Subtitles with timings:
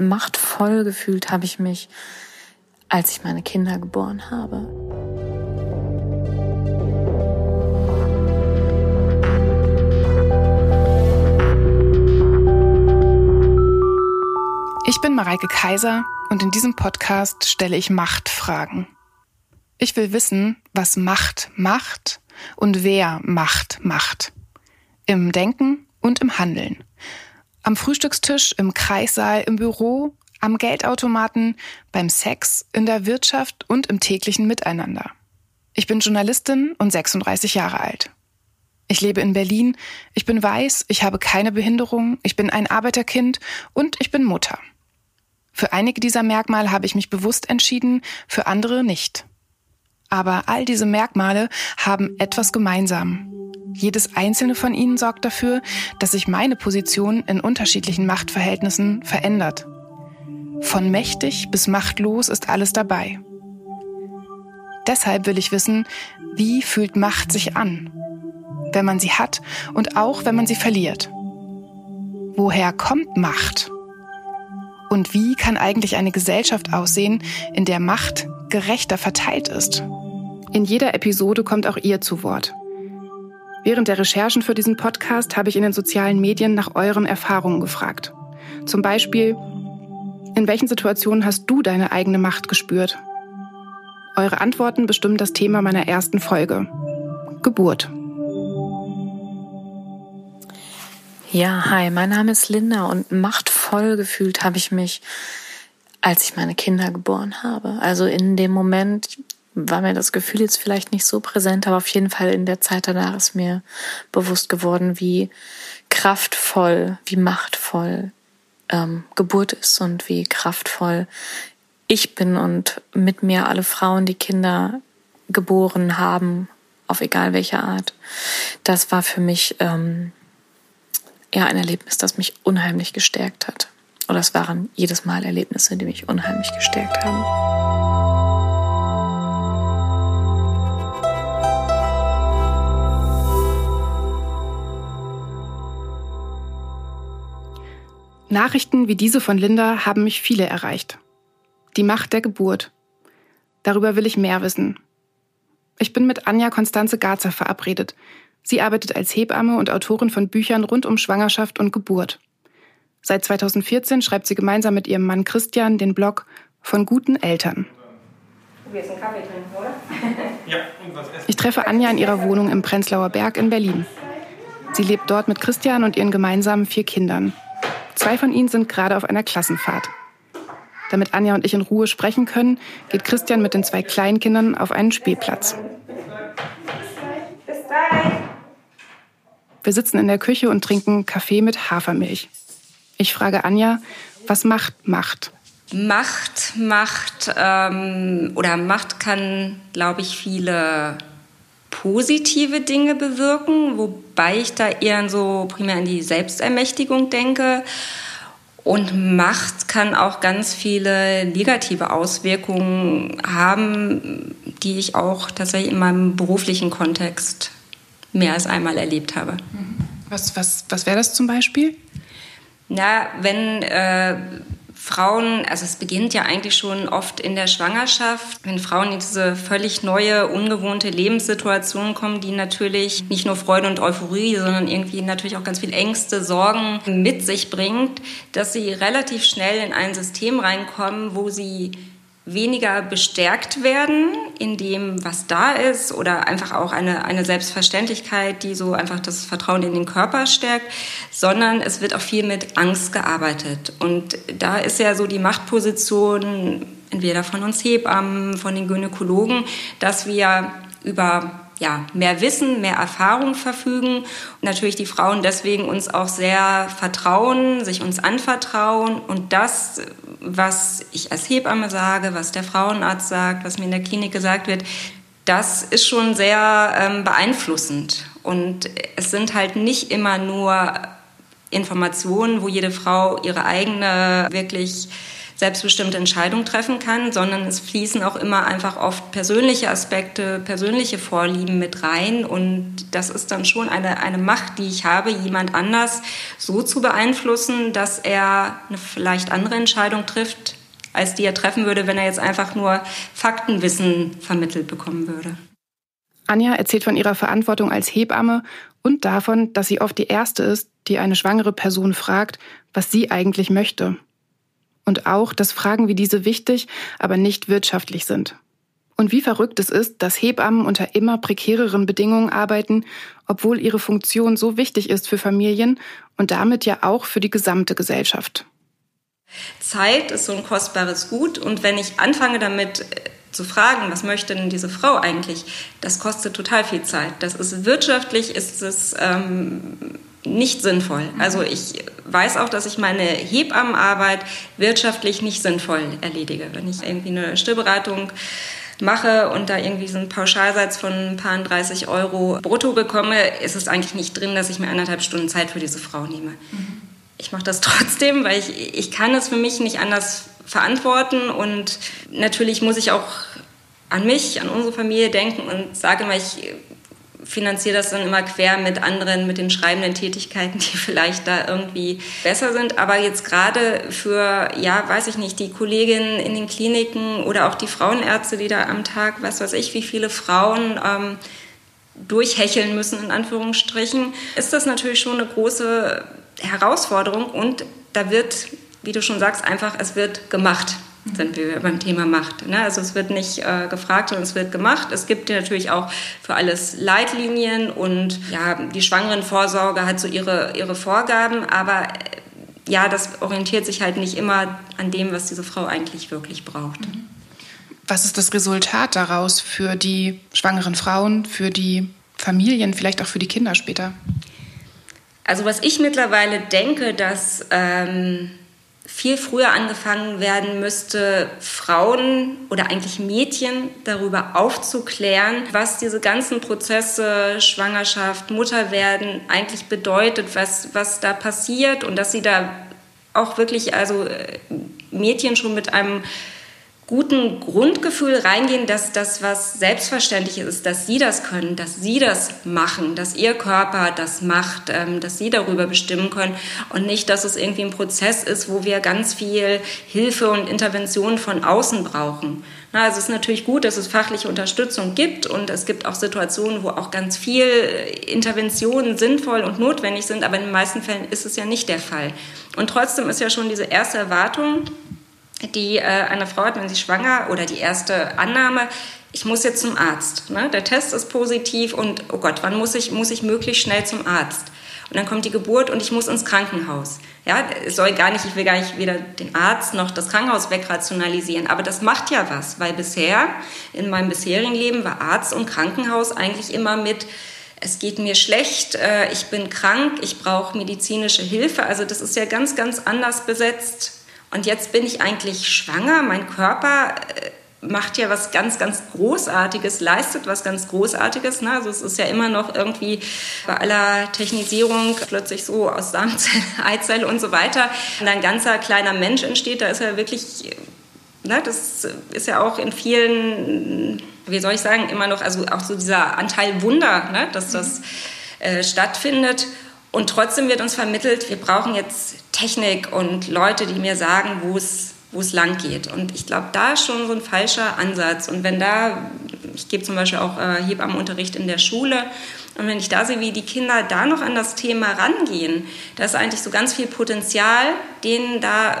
[0.00, 1.88] machtvoll gefühlt habe ich mich,
[2.88, 4.68] als ich meine Kinder geboren habe.
[14.86, 18.88] Ich bin Mareike Kaiser und in diesem Podcast stelle ich Machtfragen.
[19.78, 22.20] Ich will wissen, was Macht macht
[22.56, 24.32] und wer Macht macht.
[25.06, 26.84] Im Denken und im Handeln.
[27.62, 31.56] Am Frühstückstisch, im Kreissaal, im Büro, am Geldautomaten,
[31.92, 35.10] beim Sex, in der Wirtschaft und im täglichen Miteinander.
[35.74, 38.10] Ich bin Journalistin und 36 Jahre alt.
[38.88, 39.76] Ich lebe in Berlin,
[40.14, 43.38] ich bin weiß, ich habe keine Behinderung, ich bin ein Arbeiterkind
[43.72, 44.58] und ich bin Mutter.
[45.52, 49.26] Für einige dieser Merkmale habe ich mich bewusst entschieden, für andere nicht.
[50.08, 53.39] Aber all diese Merkmale haben etwas gemeinsam.
[53.72, 55.62] Jedes einzelne von ihnen sorgt dafür,
[55.98, 59.66] dass sich meine Position in unterschiedlichen Machtverhältnissen verändert.
[60.60, 63.20] Von mächtig bis machtlos ist alles dabei.
[64.86, 65.86] Deshalb will ich wissen,
[66.34, 67.90] wie fühlt Macht sich an,
[68.72, 69.40] wenn man sie hat
[69.74, 71.10] und auch wenn man sie verliert.
[72.36, 73.70] Woher kommt Macht?
[74.88, 77.22] Und wie kann eigentlich eine Gesellschaft aussehen,
[77.54, 79.84] in der Macht gerechter verteilt ist?
[80.52, 82.54] In jeder Episode kommt auch ihr zu Wort.
[83.62, 87.60] Während der Recherchen für diesen Podcast habe ich in den sozialen Medien nach euren Erfahrungen
[87.60, 88.12] gefragt.
[88.64, 89.36] Zum Beispiel,
[90.34, 92.98] in welchen Situationen hast du deine eigene Macht gespürt?
[94.16, 96.66] Eure Antworten bestimmen das Thema meiner ersten Folge.
[97.42, 97.90] Geburt.
[101.32, 105.00] Ja, hi, mein Name ist Linda und machtvoll gefühlt habe ich mich,
[106.00, 107.78] als ich meine Kinder geboren habe.
[107.80, 109.18] Also in dem Moment
[109.68, 112.60] war mir das Gefühl jetzt vielleicht nicht so präsent, aber auf jeden Fall in der
[112.60, 113.62] Zeit danach ist mir
[114.12, 115.30] bewusst geworden, wie
[115.88, 118.12] kraftvoll, wie machtvoll
[118.68, 121.06] ähm, Geburt ist und wie kraftvoll
[121.88, 124.80] ich bin und mit mir alle Frauen, die Kinder
[125.28, 126.48] geboren haben,
[126.86, 127.94] auf egal welche Art.
[128.64, 130.12] Das war für mich ähm,
[131.34, 133.68] ja ein Erlebnis, das mich unheimlich gestärkt hat.
[134.08, 137.89] Oder es waren jedes Mal Erlebnisse, die mich unheimlich gestärkt haben.
[148.30, 150.98] Nachrichten wie diese von Linda haben mich viele erreicht.
[151.76, 152.70] Die Macht der Geburt.
[153.64, 154.78] Darüber will ich mehr wissen.
[155.78, 157.94] Ich bin mit Anja Konstanze Garzer verabredet.
[158.42, 162.20] Sie arbeitet als Hebamme und Autorin von Büchern rund um Schwangerschaft und Geburt.
[163.02, 166.26] Seit 2014 schreibt sie gemeinsam mit ihrem Mann Christian den Blog
[166.60, 167.66] von guten Eltern.
[171.26, 173.86] Ich treffe Anja in ihrer Wohnung im Prenzlauer Berg in Berlin.
[174.72, 177.32] Sie lebt dort mit Christian und ihren gemeinsamen vier Kindern.
[177.94, 179.88] Zwei von ihnen sind gerade auf einer Klassenfahrt.
[180.90, 182.58] Damit Anja und ich in Ruhe sprechen können,
[182.88, 185.56] geht Christian mit den zwei Kleinkindern auf einen Spielplatz.
[189.62, 192.28] Wir sitzen in der Küche und trinken Kaffee mit Hafermilch.
[192.96, 193.78] Ich frage Anja,
[194.26, 195.32] was Macht macht.
[195.72, 200.98] Macht macht ähm, oder Macht kann, glaube ich, viele
[201.70, 207.62] positive Dinge bewirken, wobei ich da eher so primär an die Selbstermächtigung denke.
[208.62, 216.16] Und Macht kann auch ganz viele negative Auswirkungen haben, die ich auch tatsächlich in meinem
[216.16, 217.52] beruflichen Kontext
[218.12, 219.38] mehr als einmal erlebt habe.
[220.10, 221.76] Was, was, was wäre das zum Beispiel?
[222.68, 224.16] Na, wenn äh,
[224.82, 229.36] Frauen, also es beginnt ja eigentlich schon oft in der Schwangerschaft, wenn Frauen in diese
[229.36, 235.36] völlig neue, ungewohnte Lebenssituation kommen, die natürlich nicht nur Freude und Euphorie, sondern irgendwie natürlich
[235.36, 238.00] auch ganz viel Ängste, Sorgen mit sich bringt,
[238.32, 241.72] dass sie relativ schnell in ein System reinkommen, wo sie
[242.32, 248.54] weniger bestärkt werden in dem, was da ist oder einfach auch eine, eine Selbstverständlichkeit, die
[248.54, 250.66] so einfach das Vertrauen in den Körper stärkt,
[251.10, 253.72] sondern es wird auch viel mit Angst gearbeitet.
[253.80, 259.44] Und da ist ja so die Machtposition entweder von uns Hebammen, von den Gynäkologen,
[259.78, 260.52] dass wir
[260.84, 263.98] über ja, mehr Wissen, mehr Erfahrung verfügen.
[263.98, 268.98] Und natürlich die Frauen deswegen uns auch sehr vertrauen, sich uns anvertrauen.
[268.98, 269.82] Und das,
[270.20, 274.46] was ich als Hebamme sage, was der Frauenarzt sagt, was mir in der Klinik gesagt
[274.46, 274.64] wird,
[275.26, 278.06] das ist schon sehr ähm, beeinflussend.
[278.22, 280.72] Und es sind halt nicht immer nur
[281.50, 284.88] Informationen, wo jede Frau ihre eigene wirklich
[285.40, 291.58] selbstbestimmte Entscheidungen treffen kann, sondern es fließen auch immer einfach oft persönliche Aspekte, persönliche Vorlieben
[291.58, 292.26] mit rein.
[292.26, 296.02] Und das ist dann schon eine, eine Macht, die ich habe, jemand anders
[296.36, 300.56] so zu beeinflussen, dass er eine vielleicht andere Entscheidung trifft,
[300.92, 302.82] als die er treffen würde, wenn er jetzt einfach nur
[303.14, 305.38] Faktenwissen vermittelt bekommen würde.
[306.26, 308.42] Anja erzählt von ihrer Verantwortung als Hebamme
[308.82, 312.38] und davon, dass sie oft die Erste ist, die eine schwangere Person fragt,
[312.74, 313.96] was sie eigentlich möchte
[314.90, 316.66] und auch, dass Fragen wie diese wichtig,
[316.98, 318.34] aber nicht wirtschaftlich sind.
[318.96, 322.84] Und wie verrückt es ist, dass Hebammen unter immer prekäreren Bedingungen arbeiten,
[323.28, 325.78] obwohl ihre Funktion so wichtig ist für Familien
[326.18, 328.46] und damit ja auch für die gesamte Gesellschaft.
[329.60, 332.84] Zeit ist so ein kostbares Gut und wenn ich anfange damit äh,
[333.30, 335.44] zu fragen, was möchte denn diese Frau eigentlich,
[335.80, 337.12] das kostet total viel Zeit.
[337.20, 339.78] Das ist wirtschaftlich, ist es ähm,
[340.24, 341.08] nicht sinnvoll.
[341.18, 344.20] Also ich weiß auch, dass ich meine Hebammenarbeit
[344.56, 346.48] wirtschaftlich nicht sinnvoll erledige.
[346.52, 348.10] Wenn ich irgendwie eine Stillberatung
[348.82, 353.56] mache und da irgendwie so einen Pauschalsatz von ein paar 30 Euro brutto bekomme, ist
[353.56, 356.30] es eigentlich nicht drin, dass ich mir anderthalb Stunden Zeit für diese Frau nehme.
[356.50, 356.82] Mhm.
[357.18, 361.78] Ich mache das trotzdem, weil ich, ich kann es für mich nicht anders verantworten und
[362.10, 363.06] natürlich muss ich auch
[363.88, 366.54] an mich, an unsere Familie denken und sage immer, ich
[367.30, 372.00] finanziere das dann immer quer mit anderen, mit den schreibenden Tätigkeiten, die vielleicht da irgendwie
[372.24, 372.76] besser sind.
[372.78, 377.54] Aber jetzt gerade für, ja, weiß ich nicht, die Kolleginnen in den Kliniken oder auch
[377.54, 381.18] die Frauenärzte, die da am Tag, was weiß ich, wie viele Frauen ähm,
[382.08, 386.04] durchhecheln müssen, in Anführungsstrichen, ist das natürlich schon eine große
[386.40, 388.48] Herausforderung und da wird,
[388.82, 390.74] wie du schon sagst, einfach, es wird gemacht
[391.16, 392.46] sind wir beim Thema Macht.
[392.46, 392.60] Ne?
[392.60, 394.88] Also es wird nicht äh, gefragt, sondern es wird gemacht.
[394.92, 395.90] Es gibt natürlich auch
[396.22, 402.88] für alles Leitlinien und ja, die Schwangerenvorsorge hat so ihre, ihre Vorgaben, aber äh, ja,
[402.88, 406.80] das orientiert sich halt nicht immer an dem, was diese Frau eigentlich wirklich braucht.
[406.80, 407.06] Mhm.
[407.86, 413.18] Was ist das Resultat daraus für die schwangeren Frauen, für die Familien, vielleicht auch für
[413.18, 413.92] die Kinder später?
[415.24, 418.30] Also was ich mittlerweile denke, dass ähm,
[418.92, 427.40] viel früher angefangen werden müsste, Frauen oder eigentlich Mädchen darüber aufzuklären, was diese ganzen Prozesse,
[427.40, 432.52] Schwangerschaft, Mutterwerden eigentlich bedeutet, was, was da passiert und dass sie da
[433.14, 434.38] auch wirklich, also äh,
[434.90, 436.02] Mädchen schon mit einem
[436.90, 442.44] guten Grundgefühl reingehen, dass das was selbstverständlich ist, dass sie das können, dass sie das
[442.44, 446.34] machen, dass ihr Körper das macht, ähm, dass sie darüber bestimmen können
[446.70, 451.16] und nicht, dass es irgendwie ein Prozess ist, wo wir ganz viel Hilfe und Intervention
[451.18, 452.42] von außen brauchen.
[452.72, 456.64] Also es ist natürlich gut, dass es fachliche Unterstützung gibt und es gibt auch Situationen,
[456.64, 457.46] wo auch ganz viel
[458.08, 461.78] Interventionen sinnvoll und notwendig sind, aber in den meisten Fällen ist es ja nicht der
[461.78, 462.12] Fall.
[462.56, 464.64] Und trotzdem ist ja schon diese erste Erwartung,
[465.42, 468.68] die äh, eine Frau hat, wenn sie schwanger oder die erste Annahme,
[469.12, 470.30] ich muss jetzt zum Arzt.
[470.30, 470.50] Ne?
[470.52, 474.06] Der Test ist positiv und oh Gott, wann muss ich, muss ich möglichst schnell zum
[474.06, 474.46] Arzt?
[474.88, 476.98] Und dann kommt die Geburt und ich muss ins Krankenhaus.
[477.24, 481.46] Ja, soll gar nicht, ich will gar nicht weder den Arzt noch das Krankenhaus wegrationalisieren,
[481.46, 483.28] aber das macht ja was, weil bisher,
[483.72, 487.06] in meinem bisherigen Leben, war Arzt und Krankenhaus eigentlich immer mit,
[487.60, 491.64] es geht mir schlecht, äh, ich bin krank, ich brauche medizinische Hilfe.
[491.64, 493.99] Also das ist ja ganz, ganz anders besetzt
[494.30, 496.02] und jetzt bin ich eigentlich schwanger.
[496.02, 497.30] Mein Körper äh,
[497.62, 501.42] macht ja was ganz, ganz Großartiges, leistet was ganz Großartiges.
[501.42, 501.52] Ne?
[501.52, 503.00] Also es ist ja immer noch irgendwie
[503.46, 507.68] bei aller Technisierung plötzlich so aus Samenzelle, Eizelle und so weiter
[508.04, 509.60] ein ganzer kleiner Mensch entsteht.
[509.60, 510.56] Da ist ja wirklich,
[511.24, 515.60] ne, das ist ja auch in vielen, wie soll ich sagen, immer noch, also auch
[515.60, 517.82] so dieser Anteil Wunder, ne, dass das
[518.38, 519.48] äh, stattfindet.
[519.92, 524.56] Und trotzdem wird uns vermittelt, wir brauchen jetzt Technik und Leute, die mir sagen, wo
[524.56, 525.92] es wo es lang geht.
[525.92, 528.28] Und ich glaube, da ist schon so ein falscher Ansatz.
[528.28, 529.10] Und wenn da,
[529.54, 532.04] ich gebe zum Beispiel auch äh, Hebammenunterricht in der Schule,
[532.56, 535.66] und wenn ich da sehe, wie die Kinder da noch an das Thema rangehen,
[535.96, 537.66] da ist eigentlich so ganz viel Potenzial,
[538.04, 538.76] denen da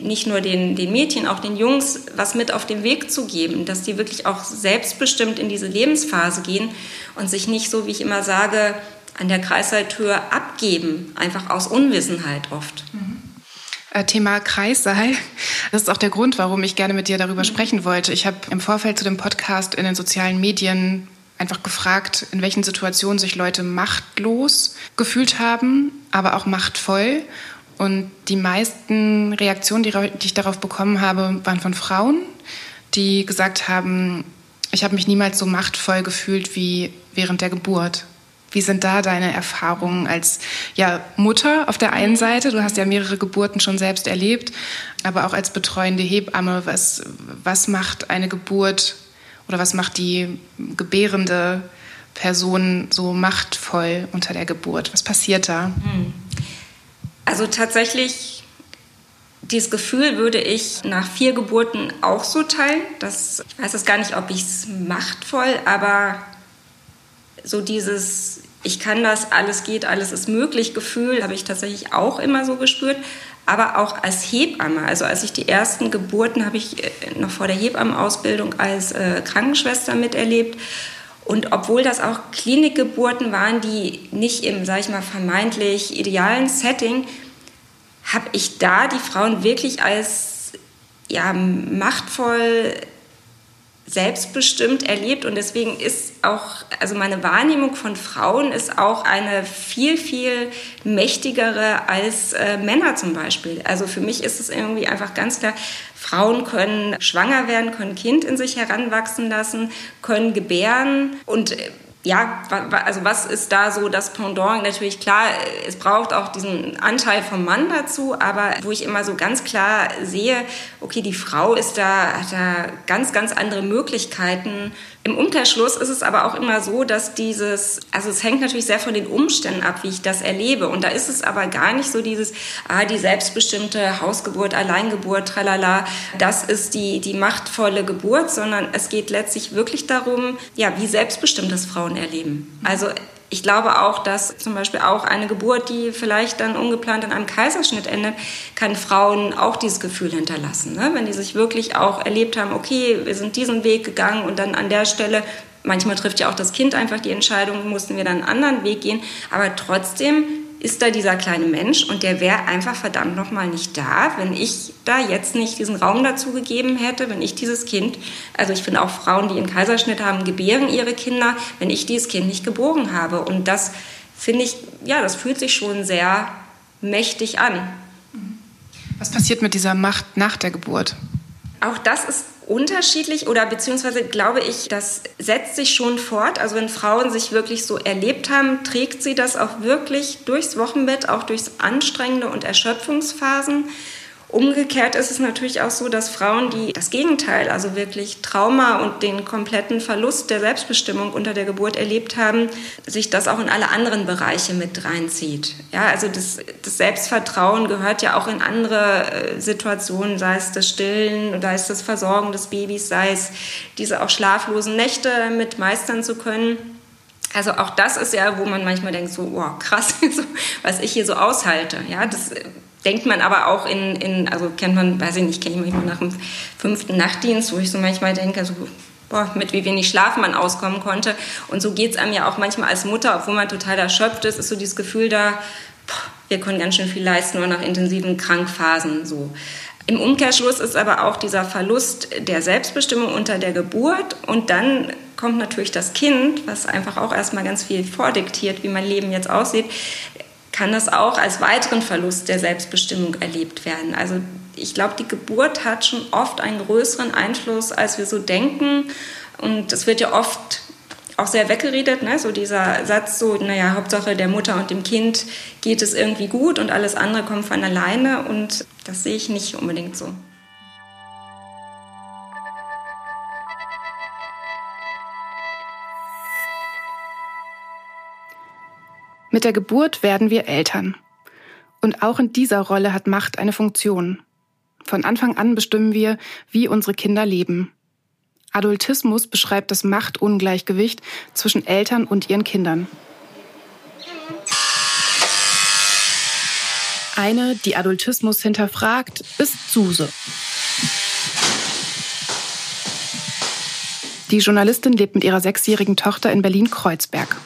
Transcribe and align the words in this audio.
nicht 0.00 0.26
nur 0.26 0.40
den, 0.40 0.76
den 0.76 0.92
Mädchen, 0.92 1.26
auch 1.26 1.40
den 1.40 1.56
Jungs 1.56 2.02
was 2.14 2.34
mit 2.34 2.52
auf 2.52 2.64
den 2.64 2.84
Weg 2.84 3.10
zu 3.10 3.26
geben, 3.26 3.64
dass 3.64 3.82
die 3.82 3.98
wirklich 3.98 4.26
auch 4.26 4.44
selbstbestimmt 4.44 5.38
in 5.40 5.48
diese 5.48 5.66
Lebensphase 5.66 6.42
gehen 6.42 6.70
und 7.16 7.28
sich 7.28 7.48
nicht 7.48 7.68
so, 7.68 7.86
wie 7.86 7.90
ich 7.90 8.00
immer 8.00 8.22
sage, 8.22 8.74
an 9.18 9.28
der 9.28 9.40
Kreissaaltür 9.40 10.32
abgeben, 10.32 11.12
einfach 11.16 11.50
aus 11.50 11.66
Unwissenheit 11.66 12.52
oft. 12.52 12.84
Mhm. 12.92 13.18
Thema 14.06 14.38
Kreissaal. 14.40 15.10
Das 15.72 15.82
ist 15.82 15.88
auch 15.88 15.96
der 15.96 16.10
Grund, 16.10 16.38
warum 16.38 16.62
ich 16.62 16.76
gerne 16.76 16.94
mit 16.94 17.08
dir 17.08 17.18
darüber 17.18 17.40
mhm. 17.40 17.46
sprechen 17.46 17.84
wollte. 17.84 18.12
Ich 18.12 18.26
habe 18.26 18.36
im 18.50 18.60
Vorfeld 18.60 18.98
zu 18.98 19.04
dem 19.04 19.16
Podcast 19.16 19.74
in 19.74 19.84
den 19.84 19.94
sozialen 19.94 20.40
Medien 20.40 21.08
einfach 21.38 21.62
gefragt, 21.62 22.26
in 22.32 22.42
welchen 22.42 22.62
Situationen 22.62 23.18
sich 23.18 23.36
Leute 23.36 23.62
machtlos 23.62 24.76
gefühlt 24.96 25.38
haben, 25.38 25.92
aber 26.10 26.36
auch 26.36 26.46
machtvoll. 26.46 27.22
Und 27.78 28.10
die 28.28 28.36
meisten 28.36 29.32
Reaktionen, 29.34 29.84
die, 29.84 29.92
die 29.92 30.26
ich 30.26 30.34
darauf 30.34 30.58
bekommen 30.58 31.00
habe, 31.00 31.40
waren 31.44 31.60
von 31.60 31.74
Frauen, 31.74 32.22
die 32.94 33.24
gesagt 33.24 33.68
haben, 33.68 34.24
ich 34.72 34.84
habe 34.84 34.96
mich 34.96 35.06
niemals 35.06 35.38
so 35.38 35.46
machtvoll 35.46 36.02
gefühlt 36.02 36.56
wie 36.56 36.92
während 37.14 37.40
der 37.40 37.50
Geburt. 37.50 38.04
Wie 38.50 38.62
sind 38.62 38.82
da 38.84 39.02
deine 39.02 39.32
Erfahrungen 39.32 40.06
als 40.06 40.38
ja, 40.74 41.00
Mutter 41.16 41.68
auf 41.68 41.76
der 41.76 41.92
einen 41.92 42.16
Seite? 42.16 42.50
Du 42.50 42.62
hast 42.62 42.76
ja 42.76 42.86
mehrere 42.86 43.18
Geburten 43.18 43.60
schon 43.60 43.76
selbst 43.76 44.06
erlebt, 44.06 44.52
aber 45.02 45.26
auch 45.26 45.34
als 45.34 45.52
betreuende 45.52 46.02
Hebamme. 46.02 46.62
Was, 46.64 47.02
was 47.44 47.68
macht 47.68 48.10
eine 48.10 48.28
Geburt 48.28 48.96
oder 49.48 49.58
was 49.58 49.74
macht 49.74 49.98
die 49.98 50.38
gebärende 50.76 51.62
Person 52.14 52.88
so 52.90 53.12
machtvoll 53.12 54.08
unter 54.12 54.32
der 54.32 54.46
Geburt? 54.46 54.92
Was 54.92 55.02
passiert 55.02 55.48
da? 55.48 55.66
Hm. 55.66 56.12
Also 57.26 57.46
tatsächlich, 57.46 58.42
dieses 59.42 59.70
Gefühl 59.70 60.16
würde 60.16 60.40
ich 60.40 60.84
nach 60.84 61.06
vier 61.06 61.34
Geburten 61.34 61.92
auch 62.00 62.24
so 62.24 62.42
teilen. 62.42 62.80
Das, 62.98 63.44
ich 63.46 63.62
weiß 63.62 63.74
es 63.74 63.84
gar 63.84 63.98
nicht, 63.98 64.16
ob 64.16 64.30
ich 64.30 64.40
es 64.40 64.66
machtvoll, 64.66 65.58
aber 65.66 66.22
so 67.48 67.60
dieses 67.60 68.40
ich 68.62 68.80
kann 68.80 69.02
das, 69.02 69.30
alles 69.30 69.64
geht, 69.64 69.84
alles 69.84 70.12
ist 70.12 70.28
möglich 70.28 70.74
Gefühl 70.74 71.22
habe 71.22 71.34
ich 71.34 71.44
tatsächlich 71.44 71.92
auch 71.92 72.18
immer 72.18 72.44
so 72.44 72.56
gespürt. 72.56 72.96
Aber 73.46 73.78
auch 73.78 74.02
als 74.02 74.30
Hebamme, 74.30 74.82
also 74.82 75.06
als 75.06 75.22
ich 75.22 75.32
die 75.32 75.48
ersten 75.48 75.90
Geburten 75.90 76.44
habe 76.44 76.58
ich 76.58 76.84
äh, 76.84 76.90
noch 77.18 77.30
vor 77.30 77.46
der 77.46 77.56
Hebammenausbildung 77.56 78.60
als 78.60 78.92
äh, 78.92 79.22
Krankenschwester 79.24 79.94
miterlebt. 79.94 80.60
Und 81.24 81.52
obwohl 81.52 81.82
das 81.82 82.00
auch 82.00 82.30
Klinikgeburten 82.30 83.32
waren, 83.32 83.62
die 83.62 84.00
nicht 84.10 84.44
im, 84.44 84.66
sage 84.66 84.80
ich 84.80 84.88
mal, 84.90 85.00
vermeintlich 85.00 85.98
idealen 85.98 86.48
Setting, 86.48 87.06
habe 88.04 88.26
ich 88.32 88.58
da 88.58 88.86
die 88.88 88.98
Frauen 88.98 89.44
wirklich 89.44 89.82
als 89.82 90.52
ja, 91.08 91.32
machtvoll 91.32 92.74
selbstbestimmt 93.88 94.88
erlebt 94.88 95.24
und 95.24 95.34
deswegen 95.34 95.80
ist 95.80 96.12
auch, 96.22 96.64
also 96.78 96.94
meine 96.94 97.22
Wahrnehmung 97.22 97.74
von 97.74 97.96
Frauen 97.96 98.52
ist 98.52 98.78
auch 98.78 99.04
eine 99.04 99.44
viel, 99.44 99.96
viel 99.96 100.50
mächtigere 100.84 101.88
als 101.88 102.34
äh, 102.34 102.58
Männer 102.58 102.96
zum 102.96 103.14
Beispiel. 103.14 103.62
Also 103.64 103.86
für 103.86 104.00
mich 104.00 104.22
ist 104.22 104.40
es 104.40 104.50
irgendwie 104.50 104.86
einfach 104.86 105.14
ganz 105.14 105.38
klar, 105.40 105.54
Frauen 105.94 106.44
können 106.44 107.00
schwanger 107.00 107.48
werden, 107.48 107.72
können 107.72 107.94
Kind 107.94 108.24
in 108.24 108.36
sich 108.36 108.56
heranwachsen 108.56 109.28
lassen, 109.30 109.70
können 110.02 110.34
gebären 110.34 111.16
und 111.24 111.52
äh, 111.52 111.70
ja, 112.04 112.42
also 112.84 113.04
was 113.04 113.26
ist 113.26 113.50
da 113.50 113.70
so 113.72 113.88
das 113.88 114.12
Pendant? 114.12 114.62
Natürlich 114.62 115.00
klar, 115.00 115.24
es 115.66 115.76
braucht 115.76 116.12
auch 116.12 116.28
diesen 116.28 116.78
Anteil 116.78 117.22
vom 117.22 117.44
Mann 117.44 117.68
dazu, 117.68 118.14
aber 118.18 118.54
wo 118.62 118.70
ich 118.70 118.84
immer 118.84 119.02
so 119.02 119.14
ganz 119.14 119.42
klar 119.42 119.88
sehe, 120.02 120.36
okay, 120.80 121.02
die 121.02 121.12
Frau 121.12 121.54
ist 121.54 121.76
da, 121.76 122.12
hat 122.12 122.32
da 122.32 122.66
ganz, 122.86 123.12
ganz 123.12 123.32
andere 123.32 123.62
Möglichkeiten, 123.62 124.72
im 125.04 125.16
Umkehrschluss 125.16 125.76
ist 125.76 125.88
es 125.88 126.02
aber 126.02 126.26
auch 126.26 126.34
immer 126.34 126.60
so, 126.60 126.84
dass 126.84 127.14
dieses, 127.14 127.80
also 127.92 128.10
es 128.10 128.22
hängt 128.22 128.40
natürlich 128.40 128.66
sehr 128.66 128.78
von 128.78 128.92
den 128.92 129.06
Umständen 129.06 129.62
ab, 129.62 129.82
wie 129.82 129.88
ich 129.88 130.02
das 130.02 130.20
erlebe. 130.20 130.68
Und 130.68 130.84
da 130.84 130.88
ist 130.88 131.08
es 131.08 131.22
aber 131.22 131.46
gar 131.46 131.72
nicht 131.72 131.90
so 131.90 132.02
dieses, 132.02 132.32
ah, 132.68 132.84
die 132.84 132.98
selbstbestimmte 132.98 134.02
Hausgeburt, 134.02 134.54
Alleingeburt, 134.54 135.28
tralala, 135.28 135.86
das 136.18 136.44
ist 136.44 136.74
die, 136.74 137.00
die 137.00 137.14
machtvolle 137.14 137.84
Geburt, 137.84 138.30
sondern 138.30 138.68
es 138.72 138.90
geht 138.90 139.08
letztlich 139.08 139.54
wirklich 139.54 139.86
darum, 139.86 140.36
ja, 140.56 140.74
wie 140.78 140.86
selbstbestimmt 140.86 141.50
das 141.50 141.64
Frauen 141.64 141.96
erleben. 141.96 142.60
Also 142.62 142.88
ich 143.30 143.42
glaube 143.42 143.82
auch, 143.82 144.02
dass 144.02 144.38
zum 144.38 144.54
Beispiel 144.54 144.80
auch 144.80 145.04
eine 145.04 145.26
Geburt, 145.26 145.68
die 145.68 145.92
vielleicht 145.92 146.40
dann 146.40 146.56
ungeplant 146.56 147.04
in 147.04 147.12
einem 147.12 147.26
Kaiserschnitt 147.26 147.86
endet, 147.86 148.14
kann 148.54 148.74
Frauen 148.74 149.34
auch 149.34 149.56
dieses 149.56 149.80
Gefühl 149.80 150.10
hinterlassen. 150.10 150.74
Ne? 150.74 150.90
Wenn 150.94 151.04
die 151.04 151.12
sich 151.12 151.34
wirklich 151.34 151.76
auch 151.76 152.04
erlebt 152.04 152.38
haben, 152.38 152.52
okay, 152.52 153.00
wir 153.04 153.14
sind 153.14 153.36
diesen 153.36 153.64
Weg 153.64 153.84
gegangen 153.84 154.24
und 154.24 154.38
dann 154.38 154.54
an 154.54 154.70
der 154.70 154.86
Stelle, 154.86 155.22
manchmal 155.62 155.96
trifft 155.96 156.20
ja 156.20 156.30
auch 156.30 156.34
das 156.34 156.52
Kind 156.52 156.74
einfach 156.74 157.00
die 157.00 157.10
Entscheidung, 157.10 157.68
mussten 157.68 157.96
wir 157.96 158.04
dann 158.04 158.22
einen 158.22 158.44
anderen 158.44 158.64
Weg 158.64 158.80
gehen, 158.80 159.02
aber 159.30 159.54
trotzdem 159.54 160.24
ist 160.60 160.82
da 160.82 160.90
dieser 160.90 161.16
kleine 161.16 161.46
Mensch 161.46 161.84
und 161.84 162.02
der 162.02 162.20
wäre 162.20 162.44
einfach 162.46 162.74
verdammt 162.74 163.14
nochmal 163.14 163.46
nicht 163.46 163.76
da, 163.76 164.12
wenn 164.16 164.32
ich 164.32 164.72
da 164.84 164.98
jetzt 164.98 165.34
nicht 165.34 165.58
diesen 165.58 165.76
Raum 165.76 166.02
dazu 166.02 166.32
gegeben 166.32 166.76
hätte, 166.76 167.08
wenn 167.08 167.22
ich 167.22 167.34
dieses 167.34 167.64
Kind, 167.64 167.98
also 168.36 168.52
ich 168.52 168.62
finde 168.62 168.82
auch 168.82 168.90
Frauen, 168.90 169.28
die 169.28 169.36
einen 169.36 169.48
Kaiserschnitt 169.48 170.02
haben, 170.04 170.24
gebären 170.24 170.68
ihre 170.68 170.94
Kinder, 170.94 171.36
wenn 171.60 171.70
ich 171.70 171.86
dieses 171.86 172.08
Kind 172.08 172.26
nicht 172.26 172.44
geboren 172.44 172.92
habe. 172.92 173.20
Und 173.22 173.46
das 173.46 173.70
finde 174.16 174.44
ich, 174.44 174.56
ja, 174.84 175.00
das 175.00 175.14
fühlt 175.14 175.38
sich 175.38 175.54
schon 175.54 175.84
sehr 175.84 176.28
mächtig 176.80 177.38
an. 177.38 177.68
Was 178.98 179.12
passiert 179.12 179.42
mit 179.42 179.54
dieser 179.54 179.74
Macht 179.74 180.16
nach 180.16 180.36
der 180.36 180.50
Geburt? 180.50 180.96
Auch 181.60 181.78
das 181.78 182.04
ist 182.04 182.24
unterschiedlich 182.46 183.28
oder 183.28 183.44
beziehungsweise 183.46 184.04
glaube 184.04 184.40
ich, 184.40 184.68
das 184.68 185.02
setzt 185.18 185.56
sich 185.56 185.74
schon 185.74 185.98
fort. 185.98 186.40
Also 186.40 186.56
wenn 186.56 186.68
Frauen 186.68 187.10
sich 187.10 187.32
wirklich 187.32 187.66
so 187.66 187.76
erlebt 187.76 188.30
haben, 188.30 188.64
trägt 188.64 189.02
sie 189.02 189.14
das 189.14 189.36
auch 189.36 189.60
wirklich 189.60 190.24
durchs 190.24 190.56
Wochenbett, 190.56 191.08
auch 191.08 191.24
durchs 191.24 191.52
anstrengende 191.58 192.28
und 192.28 192.44
Erschöpfungsphasen. 192.44 193.68
Umgekehrt 194.30 194.94
ist 194.94 195.10
es 195.10 195.18
natürlich 195.20 195.62
auch 195.62 195.70
so, 195.70 195.88
dass 195.88 196.10
Frauen, 196.10 196.50
die 196.50 196.74
das 196.74 196.90
Gegenteil, 196.90 197.48
also 197.48 197.74
wirklich 197.74 198.20
Trauma 198.20 198.82
und 198.82 199.02
den 199.02 199.24
kompletten 199.24 199.80
Verlust 199.80 200.28
der 200.28 200.38
Selbstbestimmung 200.40 201.14
unter 201.14 201.32
der 201.32 201.46
Geburt 201.46 201.76
erlebt 201.76 202.18
haben, 202.18 202.48
sich 202.86 203.08
das 203.08 203.26
auch 203.26 203.40
in 203.40 203.48
alle 203.48 203.70
anderen 203.70 204.04
Bereiche 204.04 204.52
mit 204.52 204.84
reinzieht. 204.84 205.54
Ja, 205.72 205.86
also 205.86 206.08
das, 206.08 206.38
das 206.62 206.76
Selbstvertrauen 206.76 207.68
gehört 207.68 208.02
ja 208.02 208.18
auch 208.18 208.28
in 208.28 208.42
andere 208.42 209.10
äh, 209.10 209.40
Situationen, 209.40 210.18
sei 210.18 210.36
es 210.36 210.52
das 210.52 210.68
Stillen, 210.68 211.40
sei 211.40 211.54
es 211.54 211.66
das 211.66 211.80
Versorgen 211.80 212.30
des 212.30 212.48
Babys, 212.48 212.88
sei 212.88 213.10
es 213.12 213.30
diese 213.78 214.02
auch 214.02 214.10
schlaflosen 214.10 214.76
Nächte 214.76 215.30
mit 215.30 215.58
meistern 215.58 216.04
zu 216.04 216.16
können. 216.16 216.77
Also 217.34 217.52
auch 217.52 217.70
das 217.70 217.96
ist 217.96 218.14
ja, 218.14 218.38
wo 218.38 218.44
man 218.46 218.64
manchmal 218.64 218.92
denkt, 218.92 219.12
so, 219.12 219.32
wow, 219.32 219.58
krass, 219.58 219.94
was 220.62 220.80
ich 220.80 220.92
hier 220.92 221.04
so 221.04 221.14
aushalte. 221.14 221.78
Ja, 221.88 222.06
das 222.06 222.30
denkt 222.84 223.06
man 223.06 223.20
aber 223.20 223.48
auch 223.48 223.66
in, 223.66 223.96
in 223.96 224.28
also 224.28 224.50
kennt 224.56 224.74
man, 224.74 225.00
weiß 225.00 225.16
ich 225.16 225.24
nicht, 225.24 225.42
kenne 225.42 225.56
ich 225.56 225.60
manchmal 225.60 225.84
nach 225.84 225.98
dem 225.98 226.14
fünften 226.56 226.96
Nachtdienst, 226.96 227.52
wo 227.52 227.58
ich 227.58 227.70
so 227.70 227.78
manchmal 227.78 228.14
denke, 228.14 228.44
so, 228.44 228.54
boah, 229.08 229.30
mit 229.34 229.52
wie 229.52 229.64
wenig 229.64 229.88
Schlaf 229.88 230.16
man 230.16 230.34
auskommen 230.34 230.80
konnte. 230.80 231.14
Und 231.48 231.60
so 231.60 231.72
geht 231.72 231.92
es 231.92 231.96
einem 231.98 232.12
ja 232.12 232.28
auch 232.28 232.38
manchmal 232.38 232.70
als 232.70 232.84
Mutter, 232.84 233.16
obwohl 233.16 233.34
man 233.34 233.48
total 233.48 233.78
erschöpft 233.78 234.24
ist, 234.24 234.38
ist 234.38 234.48
so 234.48 234.56
dieses 234.56 234.76
Gefühl 234.76 235.08
da, 235.08 235.32
boah, 235.86 235.94
wir 236.28 236.40
können 236.40 236.58
ganz 236.58 236.76
schön 236.76 236.88
viel 236.88 237.02
leisten, 237.02 237.38
nur 237.38 237.46
nach 237.46 237.62
intensiven 237.62 238.16
Krankphasen 238.16 239.06
so. 239.06 239.30
Im 239.86 240.00
Umkehrschluss 240.00 240.60
ist 240.60 240.76
aber 240.76 241.04
auch 241.04 241.16
dieser 241.16 241.44
Verlust 241.46 242.08
der 242.18 242.42
Selbstbestimmung 242.42 243.12
unter 243.14 243.38
der 243.38 243.52
Geburt 243.52 244.16
und 244.26 244.50
dann 244.50 244.92
kommt 245.18 245.36
natürlich 245.36 245.72
das 245.72 245.92
Kind, 245.92 246.46
was 246.46 246.66
einfach 246.66 246.96
auch 246.96 247.12
erstmal 247.12 247.44
ganz 247.44 247.64
viel 247.64 247.84
vordiktiert, 247.84 248.62
wie 248.62 248.68
mein 248.68 248.86
Leben 248.86 249.10
jetzt 249.12 249.28
aussieht, 249.28 249.66
kann 250.52 250.72
das 250.72 250.88
auch 250.88 251.18
als 251.18 251.40
weiteren 251.40 251.82
Verlust 251.82 252.28
der 252.28 252.38
Selbstbestimmung 252.38 253.16
erlebt 253.20 253.64
werden. 253.64 253.94
Also 253.94 254.20
ich 254.54 254.74
glaube, 254.74 254.94
die 254.98 255.06
Geburt 255.06 255.64
hat 255.64 255.84
schon 255.84 256.06
oft 256.12 256.40
einen 256.40 256.64
größeren 256.64 257.12
Einfluss, 257.12 257.72
als 257.72 257.98
wir 257.98 258.06
so 258.06 258.18
denken. 258.18 258.90
Und 259.38 259.72
es 259.72 259.86
wird 259.86 260.00
ja 260.00 260.12
oft 260.12 260.60
auch 261.16 261.26
sehr 261.26 261.48
weggeredet, 261.48 262.02
ne? 262.02 262.18
so 262.18 262.30
dieser 262.30 262.86
Satz, 262.86 263.18
so, 263.18 263.34
naja, 263.36 263.74
Hauptsache 263.74 264.14
der 264.14 264.28
Mutter 264.28 264.54
und 264.54 264.70
dem 264.70 264.84
Kind 264.84 265.26
geht 265.62 265.82
es 265.82 265.94
irgendwie 265.94 266.28
gut 266.28 266.60
und 266.60 266.70
alles 266.70 266.94
andere 266.94 267.24
kommt 267.24 267.44
von 267.44 267.62
alleine. 267.64 268.22
Und 268.22 268.64
das 268.84 269.02
sehe 269.02 269.16
ich 269.16 269.28
nicht 269.28 269.56
unbedingt 269.56 269.96
so. 269.96 270.14
Mit 279.30 279.44
der 279.44 279.52
Geburt 279.52 280.02
werden 280.02 280.30
wir 280.30 280.48
Eltern. 280.48 280.96
Und 281.80 282.02
auch 282.02 282.18
in 282.18 282.32
dieser 282.32 282.60
Rolle 282.60 282.92
hat 282.92 283.06
Macht 283.06 283.38
eine 283.38 283.52
Funktion. 283.52 284.22
Von 284.84 285.04
Anfang 285.04 285.36
an 285.36 285.54
bestimmen 285.54 285.92
wir, 285.92 286.16
wie 286.50 286.66
unsere 286.66 286.94
Kinder 286.94 287.26
leben. 287.26 287.72
Adultismus 288.52 289.26
beschreibt 289.26 289.70
das 289.70 289.84
Machtungleichgewicht 289.84 291.02
zwischen 291.34 291.66
Eltern 291.66 292.04
und 292.04 292.30
ihren 292.30 292.44
Kindern. 292.44 292.86
Eine, 297.16 297.56
die 297.56 297.76
Adultismus 297.76 298.40
hinterfragt, 298.40 299.22
ist 299.38 299.72
Suse. 299.72 300.08
Die 304.30 304.38
Journalistin 304.38 304.92
lebt 304.92 305.14
mit 305.14 305.24
ihrer 305.24 305.40
sechsjährigen 305.40 305.96
Tochter 305.96 306.30
in 306.32 306.42
Berlin-Kreuzberg. 306.42 307.36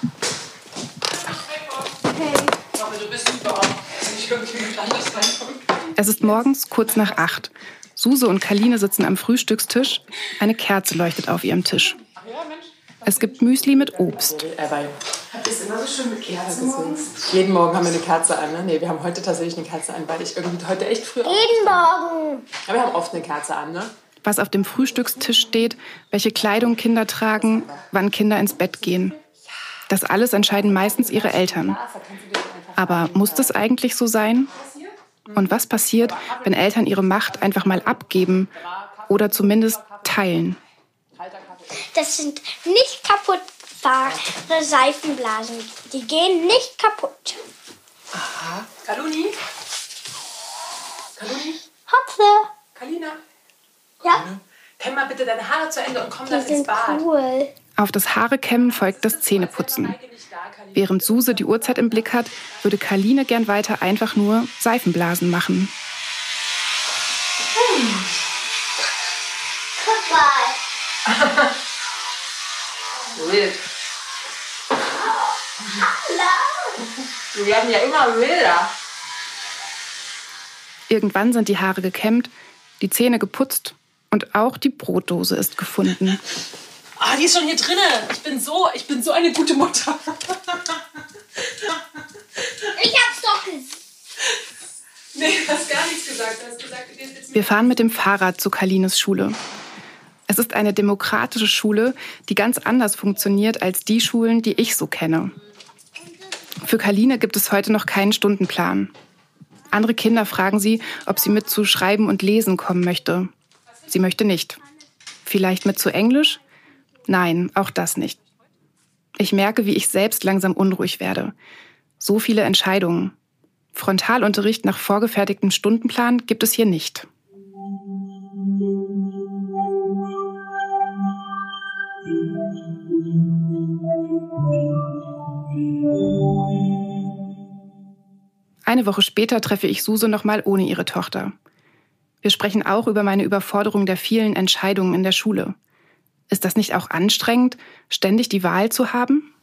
Es 5.96 6.08
ist 6.08 6.22
morgens 6.22 6.70
kurz 6.70 6.96
nach 6.96 7.16
acht. 7.16 7.50
Suse 7.94 8.26
und 8.26 8.40
Kaline 8.40 8.78
sitzen 8.78 9.04
am 9.04 9.16
Frühstückstisch. 9.16 10.00
Eine 10.40 10.54
Kerze 10.54 10.96
leuchtet 10.96 11.28
auf 11.28 11.44
ihrem 11.44 11.64
Tisch. 11.64 11.96
Es 13.04 13.18
gibt 13.18 13.42
Müsli 13.42 13.76
mit 13.76 13.98
Obst. 13.98 14.42
Ist 14.42 15.66
immer 15.66 15.78
so 15.78 15.86
schön 15.86 16.10
mit 16.10 16.22
Kerzen 16.22 16.68
morgens. 16.68 17.32
Jeden 17.32 17.52
Morgen 17.52 17.76
haben 17.76 17.84
wir 17.84 17.92
eine 17.92 18.00
Kerze 18.00 18.38
an. 18.38 18.52
Ne? 18.52 18.62
Nee, 18.64 18.80
wir 18.80 18.88
haben 18.88 19.02
heute 19.02 19.22
tatsächlich 19.22 19.56
eine 19.56 19.66
Kerze 19.66 19.94
an, 19.94 20.04
weil 20.06 20.22
ich 20.22 20.36
irgendwie 20.36 20.64
heute 20.66 20.86
echt 20.86 21.04
früh. 21.04 21.20
Jeden 21.20 21.64
Morgen. 21.64 22.42
Aber 22.66 22.74
wir 22.74 22.82
haben 22.82 22.94
oft 22.94 23.12
eine 23.12 23.22
Kerze 23.22 23.56
an, 23.56 23.72
ne? 23.72 23.82
Was 24.24 24.38
auf 24.38 24.48
dem 24.48 24.64
Frühstückstisch 24.64 25.40
steht, 25.40 25.76
welche 26.12 26.30
Kleidung 26.30 26.76
Kinder 26.76 27.08
tragen, 27.08 27.64
wann 27.90 28.12
Kinder 28.12 28.38
ins 28.38 28.54
Bett 28.54 28.80
gehen. 28.80 29.14
Das 29.88 30.04
alles 30.04 30.32
entscheiden 30.32 30.72
meistens 30.72 31.10
ihre 31.10 31.32
Eltern. 31.32 31.76
Aber 32.76 33.10
muss 33.14 33.34
das 33.34 33.50
eigentlich 33.50 33.96
so 33.96 34.06
sein? 34.06 34.46
Und 35.34 35.50
was 35.50 35.66
passiert, 35.66 36.12
wenn 36.44 36.52
Eltern 36.52 36.86
ihre 36.86 37.02
Macht 37.02 37.42
einfach 37.42 37.64
mal 37.64 37.80
abgeben 37.84 38.48
oder 39.08 39.30
zumindest 39.30 39.80
teilen? 40.04 40.56
Das 41.94 42.16
sind 42.16 42.42
nicht 42.64 43.02
kaputtbare 43.04 44.12
Seifenblasen. 44.62 45.56
Die 45.92 46.06
gehen 46.06 46.46
nicht 46.46 46.78
kaputt. 46.78 47.36
Aha. 48.12 48.64
Kaluni? 48.84 49.26
Kaluni? 51.16 51.54
Hopse. 51.92 52.22
Kalina? 52.74 53.12
Ja, 54.04 54.24
Kämm 54.78 54.96
mal 54.96 55.06
bitte 55.06 55.24
deine 55.24 55.48
Haare 55.48 55.70
zu 55.70 55.80
Ende 55.80 56.02
und 56.02 56.10
komm 56.10 56.26
die 56.26 56.32
dann 56.32 56.40
ins 56.40 56.48
sind 56.48 56.66
Bad. 56.66 57.00
cool. 57.00 57.48
Auf 57.82 57.90
das 57.90 58.14
Haarekämmen 58.14 58.70
folgt 58.70 59.04
das 59.04 59.22
Zähneputzen. 59.22 59.92
Während 60.72 61.02
Suse 61.02 61.34
die 61.34 61.44
Uhrzeit 61.44 61.78
im 61.78 61.90
Blick 61.90 62.12
hat, 62.12 62.26
würde 62.62 62.78
Karline 62.78 63.24
gern 63.24 63.48
weiter 63.48 63.82
einfach 63.82 64.14
nur 64.14 64.46
Seifenblasen 64.60 65.28
machen. 65.30 65.68
Guck 69.84 70.12
mal. 70.12 71.50
Wild. 73.32 73.54
Wir 77.34 77.46
werden 77.46 77.68
ja 77.68 77.78
immer 77.80 78.16
wilder. 78.16 78.70
Irgendwann 80.88 81.32
sind 81.32 81.48
die 81.48 81.58
Haare 81.58 81.82
gekämmt, 81.82 82.30
die 82.80 82.90
Zähne 82.90 83.18
geputzt 83.18 83.74
und 84.12 84.36
auch 84.36 84.56
die 84.56 84.70
Brotdose 84.70 85.34
ist 85.34 85.58
gefunden. 85.58 86.20
Ah, 87.04 87.16
die 87.16 87.24
ist 87.24 87.36
schon 87.36 87.46
hier 87.46 87.56
drinne. 87.56 87.80
Ich 88.12 88.20
bin 88.20 88.38
so, 88.38 88.68
ich 88.74 88.86
bin 88.86 89.02
so 89.02 89.10
eine 89.10 89.32
gute 89.32 89.54
Mutter. 89.54 89.98
Ich 92.80 92.94
hab's 92.94 93.20
doch 93.22 93.44
gesagt. 93.44 93.82
Nee, 95.14 95.32
du 95.44 95.52
hast 95.52 95.68
gar 95.68 95.86
nichts 95.86 96.08
gesagt. 96.08 96.36
Du 96.40 96.46
hast 96.46 96.62
gesagt, 96.62 96.90
du 96.90 96.96
gehst 96.96 97.14
jetzt 97.14 97.34
Wir 97.34 97.42
fahren 97.42 97.66
mit 97.66 97.80
dem 97.80 97.90
Fahrrad 97.90 98.40
zu 98.40 98.50
Kalines 98.50 99.00
Schule. 99.00 99.32
Es 100.28 100.38
ist 100.38 100.54
eine 100.54 100.72
demokratische 100.72 101.48
Schule, 101.48 101.94
die 102.28 102.36
ganz 102.36 102.58
anders 102.58 102.94
funktioniert 102.94 103.62
als 103.62 103.84
die 103.84 104.00
Schulen, 104.00 104.40
die 104.40 104.60
ich 104.60 104.76
so 104.76 104.86
kenne. 104.86 105.32
Für 106.64 106.78
Kaline 106.78 107.18
gibt 107.18 107.36
es 107.36 107.50
heute 107.50 107.72
noch 107.72 107.86
keinen 107.86 108.12
Stundenplan. 108.12 108.90
Andere 109.72 109.94
Kinder 109.94 110.24
fragen 110.24 110.60
sie, 110.60 110.80
ob 111.06 111.18
sie 111.18 111.30
mit 111.30 111.50
zu 111.50 111.64
Schreiben 111.64 112.08
und 112.08 112.22
Lesen 112.22 112.56
kommen 112.56 112.84
möchte. 112.84 113.28
Sie 113.88 113.98
möchte 113.98 114.24
nicht. 114.24 114.58
Vielleicht 115.24 115.66
mit 115.66 115.80
zu 115.80 115.92
Englisch? 115.92 116.38
Nein, 117.06 117.50
auch 117.54 117.70
das 117.70 117.96
nicht. 117.96 118.20
Ich 119.18 119.32
merke, 119.32 119.66
wie 119.66 119.74
ich 119.74 119.88
selbst 119.88 120.24
langsam 120.24 120.52
unruhig 120.52 121.00
werde. 121.00 121.34
So 121.98 122.18
viele 122.18 122.42
Entscheidungen. 122.42 123.12
Frontalunterricht 123.72 124.64
nach 124.64 124.78
vorgefertigtem 124.78 125.50
Stundenplan 125.50 126.26
gibt 126.26 126.42
es 126.42 126.52
hier 126.52 126.66
nicht. 126.66 127.06
Eine 138.64 138.86
Woche 138.86 139.02
später 139.02 139.40
treffe 139.40 139.66
ich 139.66 139.82
Suse 139.82 140.08
nochmal 140.08 140.42
ohne 140.44 140.64
ihre 140.64 140.84
Tochter. 140.84 141.32
Wir 142.22 142.30
sprechen 142.30 142.64
auch 142.64 142.86
über 142.86 143.02
meine 143.02 143.24
Überforderung 143.24 143.84
der 143.84 143.96
vielen 143.96 144.34
Entscheidungen 144.34 144.94
in 144.94 145.02
der 145.02 145.12
Schule. 145.12 145.54
Ist 146.32 146.46
das 146.46 146.56
nicht 146.56 146.74
auch 146.74 146.88
anstrengend, 146.88 147.58
ständig 147.90 148.30
die 148.30 148.42
Wahl 148.42 148.70
zu 148.70 148.94
haben? 148.94 149.34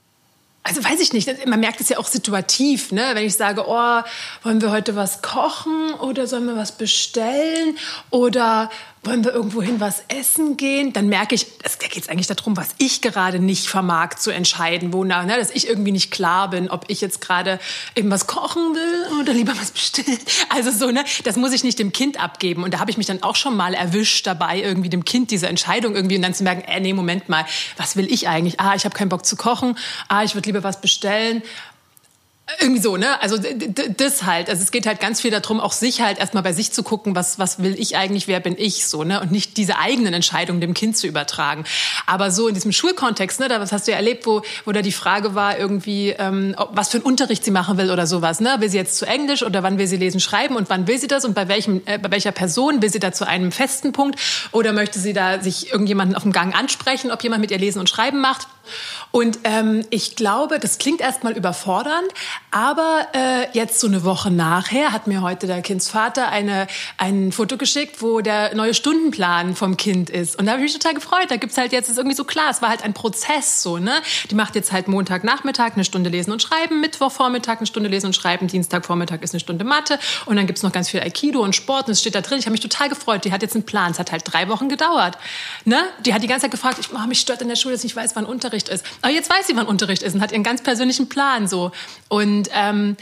Also 0.64 0.84
weiß 0.84 1.00
ich 1.00 1.14
nicht, 1.14 1.46
man 1.46 1.60
merkt 1.60 1.80
es 1.82 1.90
ja 1.90 2.00
auch 2.00 2.08
situativ, 2.08 2.92
ne? 2.92 3.12
wenn 3.14 3.26
ich 3.26 3.36
sage, 3.36 3.64
oh, 3.68 4.02
wollen 4.42 4.60
wir 4.60 4.72
heute 4.72 4.96
was 4.96 5.22
kochen 5.22 5.94
oder 6.02 6.26
sollen 6.26 6.48
wir 6.48 6.56
was 6.56 6.72
bestellen 6.72 7.78
oder 8.10 8.72
wollen 9.04 9.24
wir 9.24 9.32
irgendwo 9.32 9.62
hin 9.62 9.80
was 9.80 10.04
essen 10.10 10.58
gehen, 10.58 10.92
dann 10.92 11.08
merke 11.08 11.34
ich, 11.34 11.48
es 11.64 11.78
da 11.78 11.88
geht 11.88 12.10
eigentlich 12.10 12.28
darum, 12.28 12.58
was 12.58 12.70
ich 12.80 13.02
gerade 13.02 13.40
nicht 13.40 13.68
vermag 13.68 14.16
zu 14.16 14.32
entscheiden, 14.32 14.92
wonach, 14.92 15.26
ne? 15.26 15.38
dass 15.38 15.52
ich 15.52 15.68
irgendwie 15.68 15.94
nicht 15.94 16.12
klar 16.12 16.50
bin, 16.50 16.70
ob 16.70 16.86
ich 16.90 17.00
jetzt 17.00 17.22
gerade 17.22 17.60
eben 17.96 18.12
was 18.12 18.28
kochen 18.28 18.76
will 18.76 19.20
oder 19.22 19.34
lieber 19.34 19.54
was 19.60 19.72
bestellen. 19.72 20.20
Also 20.50 20.72
so, 20.72 20.92
ne, 20.92 21.04
das 21.24 21.36
muss 21.36 21.54
ich 21.54 21.64
nicht 21.64 21.80
dem 21.80 21.92
Kind 21.92 22.22
abgeben. 22.22 22.64
Und 22.64 22.74
da 22.74 22.80
habe 22.80 22.90
ich 22.90 22.98
mich 22.98 23.06
dann 23.06 23.24
auch 23.24 23.36
schon 23.36 23.56
mal 23.56 23.74
erwischt 23.74 24.26
dabei, 24.26 24.62
irgendwie 24.62 24.90
dem 24.90 25.06
Kind 25.06 25.32
diese 25.32 25.48
Entscheidung 25.48 25.96
irgendwie 25.96 26.16
und 26.16 26.22
dann 26.22 26.34
zu 26.34 26.44
merken, 26.44 26.68
äh, 26.68 26.80
nee, 26.80 26.94
Moment 26.94 27.30
mal, 27.30 27.46
was 27.78 27.96
will 27.96 28.12
ich 28.12 28.28
eigentlich? 28.28 28.60
Ah, 28.60 28.74
ich 28.76 28.86
habe 28.86 28.96
keinen 28.96 29.10
Bock 29.10 29.26
zu 29.26 29.36
kochen. 29.36 29.78
Ah, 30.08 30.24
ich 30.24 30.36
würde 30.36 30.48
lieber 30.48 30.64
was 30.64 30.82
bestellen. 30.82 31.44
Irgendwie 32.58 32.82
so, 32.82 32.98
ne? 32.98 33.22
Also 33.22 33.38
das 33.38 34.24
halt. 34.24 34.50
Also 34.50 34.64
es 34.64 34.72
geht 34.72 34.88
halt 34.88 35.00
ganz 35.00 35.22
viel 35.22 35.30
darum, 35.30 35.60
auch 35.60 35.72
sich 35.72 36.02
halt 36.02 36.18
erstmal 36.18 36.42
bei 36.42 36.52
sich 36.52 36.72
zu 36.72 36.82
gucken, 36.82 37.16
was, 37.16 37.38
was 37.38 37.62
will 37.62 37.80
ich 37.80 37.96
eigentlich, 37.96 38.28
wer 38.28 38.40
bin 38.40 38.56
ich 38.58 38.88
so, 38.88 39.04
ne? 39.04 39.22
Und 39.22 39.32
nicht 39.32 39.58
diese 39.58 39.78
eigenen 39.78 40.14
Entscheidungen 40.14 40.60
dem 40.60 40.74
Kind 40.74 40.98
zu 40.98 41.06
übertragen. 41.06 41.66
Aber 42.08 42.32
so 42.32 42.48
in 42.48 42.56
diesem 42.56 42.72
Schulkontext, 42.72 43.40
ne, 43.40 43.50
da 43.50 43.62
was 43.62 43.72
hast 43.72 43.88
du 43.88 43.92
ja 43.92 43.98
erlebt, 43.98 44.26
wo, 44.26 44.42
wo 44.66 44.72
da 44.72 44.82
die 44.82 44.92
Frage 44.92 45.36
war, 45.36 45.60
irgendwie, 45.60 46.10
ähm, 46.18 46.56
was 46.72 46.90
für 46.90 46.98
einen 46.98 47.06
Unterricht 47.06 47.46
sie 47.46 47.52
machen 47.52 47.78
will 47.78 47.92
oder 47.92 48.08
sowas, 48.08 48.40
ne? 48.40 48.56
Will 48.60 48.70
sie 48.70 48.78
jetzt 48.78 48.98
zu 48.98 49.06
Englisch 49.06 49.44
oder 49.44 49.62
wann 49.62 49.78
will 49.78 49.88
sie 49.88 49.98
lesen, 49.98 50.20
schreiben 50.20 50.56
und 50.56 50.70
wann 50.70 50.88
will 50.88 50.98
sie 50.98 51.08
das 51.08 51.26
und 51.26 51.36
bei 51.36 51.48
welchem, 51.48 51.82
äh, 51.86 52.00
bei 52.00 52.10
welcher 52.10 52.32
Person 52.32 52.82
will 52.82 52.90
sie 52.90 53.00
da 53.00 53.12
zu 53.12 53.28
einem 53.28 53.52
festen 53.52 53.92
Punkt 53.92 54.20
oder 54.52 54.74
möchte 54.74 55.00
sie 55.00 55.14
da 55.14 55.40
sich 55.40 55.72
irgendjemanden 55.72 56.16
auf 56.16 56.24
dem 56.24 56.32
Gang 56.32 56.56
ansprechen, 56.56 57.12
ob 57.12 57.22
jemand 57.22 57.42
mit 57.42 57.52
ihr 57.52 57.60
lesen 57.60 57.80
und 57.80 57.90
schreiben 57.90 58.22
macht? 58.22 58.48
Und 59.12 59.40
ähm, 59.44 59.86
ich 59.90 60.16
glaube, 60.16 60.60
das 60.60 60.78
klingt 60.78 61.02
erstmal 61.02 61.34
überfordernd, 61.34 62.08
aber 62.52 63.08
äh, 63.14 63.48
jetzt 63.54 63.80
so 63.80 63.88
eine 63.88 64.04
Woche 64.04 64.32
nachher 64.32 64.92
hat 64.92 65.08
mir 65.08 65.22
heute 65.22 65.48
der 65.48 65.62
Kindsvater 65.62 66.30
eine, 66.30 66.68
ein 66.98 67.32
Foto 67.32 67.58
geschickt, 67.58 68.02
wo 68.02 68.22
der 68.22 68.56
neue 68.56 68.74
Stundenplan 68.74 69.56
vom 69.56 69.78
Kind 69.78 70.10
ist. 70.10 70.38
Und 70.38 70.46
da 70.46 70.54
habe 70.54 70.62
ich 70.62 70.72
mich 70.72 70.80
total 70.80 70.94
gefreut. 70.94 71.26
Da 71.30 71.38
gibt's 71.38 71.58
halt 71.58 71.72
jetzt, 71.72 71.90
ist 71.90 71.98
irgendwie 71.98 72.16
so 72.16 72.24
klar, 72.24 72.50
es 72.50 72.62
war 72.62 72.70
halt 72.70 72.84
ein 72.84 72.94
Prozess 72.94 73.62
so, 73.62 73.78
ne? 73.78 74.02
Die 74.30 74.36
macht 74.36 74.56
jetzt 74.56 74.72
halt 74.72 74.88
Montagnachmittag 74.88 75.74
eine 75.74 75.86
Stunde 75.86 76.10
Lesen 76.10 76.32
und 76.32 76.42
Schreiben, 76.42 76.82
Mittwochvormittag 76.82 77.58
eine 77.58 77.68
Stunde 77.68 77.90
Lesen 77.90 78.08
und 78.08 78.14
Schreiben, 78.14 78.48
Dienstagvormittag 78.48 79.22
ist 79.22 79.34
eine 79.34 79.40
Stunde 79.40 79.64
Mathe 79.64 80.00
und 80.26 80.36
dann 80.36 80.48
gibt's 80.48 80.64
noch 80.64 80.72
ganz 80.72 80.90
viel 80.90 81.02
Aikido 81.02 81.42
und 81.42 81.56
Sport 81.56 81.88
und 81.88 81.94
es 81.94 82.02
steht 82.02 82.16
da 82.16 82.22
drin. 82.22 82.40
Ich 82.40 82.46
habe 82.46 82.52
mich 82.52 82.62
total 82.62 82.90
gefreut. 82.90 83.26
Die 83.26 83.32
hat 83.32 83.42
jetzt 83.42 83.56
einen 83.56 83.66
Plan. 83.66 83.92
Es 83.92 84.00
hat 84.00 84.12
halt 84.12 84.24
drei 84.26 84.50
Wochen 84.50 84.70
gedauert. 84.70 85.18
Ne? 85.66 85.78
Die 86.06 86.14
hat 86.14 86.24
die 86.24 86.28
ganze 86.28 86.44
Zeit 86.44 86.52
gefragt, 86.52 86.78
ich, 86.80 86.90
oh, 86.94 87.08
mich 87.08 87.20
stört 87.20 87.42
in 87.42 87.48
der 87.48 87.56
Schule, 87.56 87.74
dass 87.74 87.82
ich 87.82 87.92
nicht 87.92 87.96
weiß, 87.96 88.16
wann 88.16 88.26
Unterricht 88.26 88.59
ist. 88.68 88.86
Aber 89.02 89.14
jetzt 89.14 89.30
weiß 89.30 89.48
sie, 89.48 89.56
wann 89.56 89.68
Unterricht 89.68 90.04
ist 90.04 90.16
und 90.16 90.22
hat 90.22 90.34
ihren 90.34 90.44
ganz 90.44 90.62
persönlichen 90.62 91.08
Plan 91.08 91.48
so. 91.48 91.72
Und 92.10 92.50
ähm, 92.54 92.98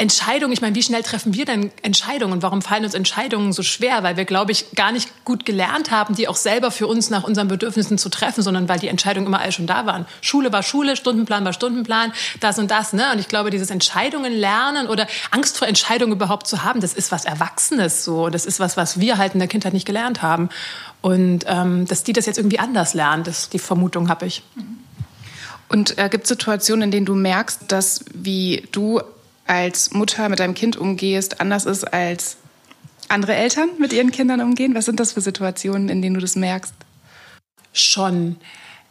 Entscheidungen, 0.00 0.54
ich 0.54 0.62
meine, 0.62 0.74
wie 0.74 0.82
schnell 0.82 1.02
treffen 1.02 1.34
wir 1.34 1.44
denn 1.44 1.70
Entscheidungen? 1.82 2.32
Und 2.32 2.42
warum 2.42 2.62
fallen 2.62 2.84
uns 2.84 2.94
Entscheidungen 2.94 3.52
so 3.52 3.62
schwer? 3.62 4.02
Weil 4.02 4.16
wir, 4.16 4.24
glaube 4.24 4.50
ich, 4.50 4.70
gar 4.74 4.92
nicht 4.92 5.26
gut 5.26 5.44
gelernt 5.44 5.90
haben, 5.90 6.14
die 6.14 6.26
auch 6.26 6.36
selber 6.36 6.70
für 6.70 6.86
uns 6.86 7.10
nach 7.10 7.22
unseren 7.22 7.48
Bedürfnissen 7.48 7.98
zu 7.98 8.08
treffen, 8.08 8.42
sondern 8.42 8.66
weil 8.66 8.78
die 8.78 8.88
Entscheidungen 8.88 9.26
immer 9.26 9.40
all 9.40 9.52
schon 9.52 9.66
da 9.66 9.84
waren. 9.84 10.06
Schule 10.22 10.54
war 10.54 10.62
Schule, 10.62 10.96
Stundenplan 10.96 11.44
war 11.44 11.52
Stundenplan, 11.52 12.14
das 12.40 12.58
und 12.58 12.70
das. 12.70 12.94
Ne? 12.94 13.12
Und 13.12 13.18
ich 13.18 13.28
glaube, 13.28 13.50
dieses 13.50 13.68
Entscheidungen 13.68 14.32
lernen 14.32 14.86
oder 14.86 15.06
Angst 15.32 15.58
vor 15.58 15.68
Entscheidungen 15.68 16.14
überhaupt 16.14 16.46
zu 16.46 16.64
haben, 16.64 16.80
das 16.80 16.94
ist 16.94 17.12
was 17.12 17.26
Erwachsenes 17.26 18.02
so. 18.02 18.30
Das 18.30 18.46
ist 18.46 18.58
was, 18.58 18.78
was 18.78 19.00
wir 19.00 19.18
halt 19.18 19.34
in 19.34 19.38
der 19.38 19.48
Kindheit 19.48 19.74
nicht 19.74 19.86
gelernt 19.86 20.22
haben. 20.22 20.48
Und 21.02 21.44
ähm, 21.46 21.84
dass 21.86 22.04
die 22.04 22.14
das 22.14 22.24
jetzt 22.24 22.38
irgendwie 22.38 22.58
anders 22.58 22.94
lernen, 22.94 23.22
das, 23.22 23.50
die 23.50 23.58
Vermutung 23.58 24.08
habe 24.08 24.24
ich. 24.24 24.42
Und 25.70 25.98
äh, 25.98 26.08
gibt 26.08 26.24
es 26.24 26.28
Situationen, 26.28 26.82
in 26.82 26.90
denen 26.90 27.06
du 27.06 27.14
merkst, 27.14 27.60
dass 27.68 28.04
wie 28.12 28.68
du 28.72 29.00
als 29.46 29.92
Mutter 29.92 30.28
mit 30.28 30.40
deinem 30.40 30.54
Kind 30.54 30.76
umgehst, 30.76 31.40
anders 31.40 31.64
ist 31.64 31.84
als 31.84 32.36
andere 33.08 33.34
Eltern 33.34 33.70
mit 33.78 33.92
ihren 33.92 34.10
Kindern 34.10 34.40
umgehen? 34.40 34.74
Was 34.74 34.86
sind 34.86 34.98
das 34.98 35.12
für 35.12 35.20
Situationen, 35.20 35.88
in 35.88 36.02
denen 36.02 36.14
du 36.14 36.20
das 36.20 36.34
merkst? 36.34 36.74
Schon. 37.72 38.36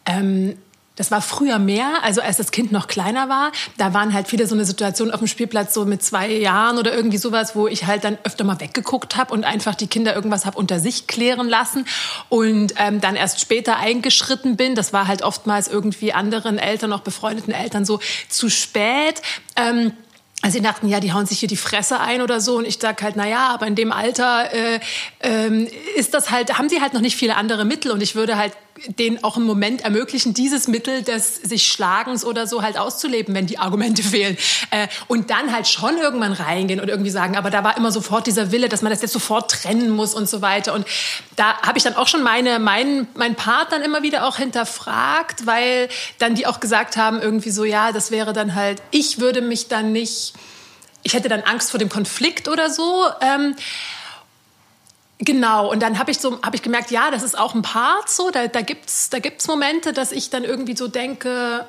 Ähm, 0.05 0.57
das 0.99 1.11
war 1.11 1.21
früher 1.21 1.59
mehr, 1.59 2.03
also 2.03 2.19
als 2.19 2.35
das 2.35 2.51
Kind 2.51 2.73
noch 2.73 2.87
kleiner 2.87 3.29
war. 3.29 3.53
Da 3.77 3.93
waren 3.93 4.13
halt 4.13 4.27
viele 4.27 4.45
so 4.47 4.53
eine 4.53 4.65
Situation 4.65 5.11
auf 5.11 5.19
dem 5.19 5.27
Spielplatz 5.27 5.73
so 5.73 5.85
mit 5.85 6.03
zwei 6.03 6.29
Jahren 6.29 6.77
oder 6.77 6.93
irgendwie 6.93 7.17
sowas, 7.17 7.55
wo 7.55 7.67
ich 7.67 7.85
halt 7.85 8.03
dann 8.03 8.17
öfter 8.25 8.43
mal 8.43 8.59
weggeguckt 8.59 9.15
habe 9.15 9.33
und 9.33 9.45
einfach 9.45 9.75
die 9.75 9.87
Kinder 9.87 10.13
irgendwas 10.13 10.45
habe 10.45 10.57
unter 10.57 10.81
sich 10.81 11.07
klären 11.07 11.47
lassen 11.47 11.85
und 12.27 12.73
ähm, 12.75 12.99
dann 12.99 13.15
erst 13.15 13.39
später 13.39 13.77
eingeschritten 13.77 14.57
bin. 14.57 14.75
Das 14.75 14.91
war 14.91 15.07
halt 15.07 15.21
oftmals 15.21 15.69
irgendwie 15.69 16.11
anderen 16.11 16.57
Eltern, 16.57 16.91
auch 16.91 16.99
befreundeten 16.99 17.53
Eltern 17.53 17.85
so 17.85 18.01
zu 18.27 18.49
spät. 18.49 19.21
Ähm, 19.55 19.93
also 20.41 20.57
sie 20.57 20.63
dachten, 20.63 20.89
ja, 20.89 20.99
die 20.99 21.13
hauen 21.13 21.25
sich 21.25 21.39
hier 21.39 21.49
die 21.49 21.57
Fresse 21.57 22.01
ein 22.01 22.21
oder 22.21 22.41
so. 22.41 22.57
Und 22.57 22.65
ich 22.65 22.77
sag 22.79 23.01
halt, 23.01 23.15
na 23.15 23.27
ja, 23.27 23.49
aber 23.49 23.67
in 23.67 23.75
dem 23.75 23.93
Alter 23.93 24.53
äh, 24.53 24.79
ähm, 25.21 25.67
ist 25.95 26.13
das 26.13 26.29
halt, 26.29 26.57
haben 26.57 26.67
sie 26.67 26.81
halt 26.81 26.93
noch 26.93 27.01
nicht 27.01 27.15
viele 27.15 27.35
andere 27.35 27.63
Mittel. 27.63 27.91
Und 27.91 28.01
ich 28.01 28.15
würde 28.15 28.37
halt 28.37 28.53
denen 28.87 29.23
auch 29.23 29.37
im 29.37 29.43
Moment 29.43 29.81
ermöglichen, 29.81 30.33
dieses 30.33 30.67
Mittel 30.67 31.03
des 31.03 31.35
sich 31.35 31.67
Schlagens 31.67 32.25
oder 32.25 32.47
so 32.47 32.61
halt 32.61 32.77
auszuleben, 32.77 33.35
wenn 33.35 33.47
die 33.47 33.57
Argumente 33.57 34.03
fehlen. 34.03 34.37
Äh, 34.71 34.87
und 35.07 35.29
dann 35.29 35.53
halt 35.53 35.67
schon 35.67 35.97
irgendwann 35.97 36.33
reingehen 36.33 36.79
und 36.79 36.89
irgendwie 36.89 37.09
sagen, 37.09 37.37
aber 37.37 37.49
da 37.49 37.63
war 37.63 37.77
immer 37.77 37.91
sofort 37.91 38.27
dieser 38.27 38.51
Wille, 38.51 38.69
dass 38.69 38.81
man 38.81 38.91
das 38.91 39.01
jetzt 39.01 39.13
sofort 39.13 39.51
trennen 39.51 39.89
muss 39.89 40.13
und 40.13 40.29
so 40.29 40.41
weiter. 40.41 40.73
Und 40.73 40.85
da 41.35 41.61
habe 41.61 41.77
ich 41.77 41.83
dann 41.83 41.95
auch 41.95 42.07
schon 42.07 42.23
meine, 42.23 42.59
meinen, 42.59 43.07
meinen 43.15 43.35
Part 43.35 43.71
dann 43.71 43.81
immer 43.81 44.03
wieder 44.03 44.25
auch 44.25 44.37
hinterfragt, 44.37 45.45
weil 45.45 45.89
dann 46.17 46.35
die 46.35 46.47
auch 46.47 46.59
gesagt 46.59 46.97
haben, 46.97 47.21
irgendwie 47.21 47.51
so, 47.51 47.63
ja, 47.63 47.91
das 47.91 48.11
wäre 48.11 48.33
dann 48.33 48.55
halt, 48.55 48.81
ich 48.91 49.19
würde 49.19 49.41
mich 49.41 49.67
dann 49.67 49.91
nicht, 49.91 50.33
ich 51.03 51.13
hätte 51.13 51.29
dann 51.29 51.41
Angst 51.41 51.71
vor 51.71 51.79
dem 51.79 51.89
Konflikt 51.89 52.47
oder 52.47 52.69
so. 52.69 53.05
Ähm, 53.21 53.55
Genau, 55.19 55.69
und 55.69 55.81
dann 55.81 55.99
habe 55.99 56.11
ich 56.11 56.19
so 56.19 56.41
hab 56.41 56.55
ich 56.55 56.61
gemerkt, 56.61 56.91
ja, 56.91 57.11
das 57.11 57.23
ist 57.23 57.37
auch 57.37 57.53
ein 57.53 57.61
Part 57.61 58.09
so, 58.09 58.31
da, 58.31 58.47
da 58.47 58.61
gibt 58.61 58.87
es 58.87 59.09
da 59.09 59.19
gibt's 59.19 59.47
Momente, 59.47 59.91
dass 59.91 60.13
ich 60.13 60.29
dann 60.29 60.45
irgendwie 60.45 60.77
so 60.77 60.87
denke, 60.87 61.67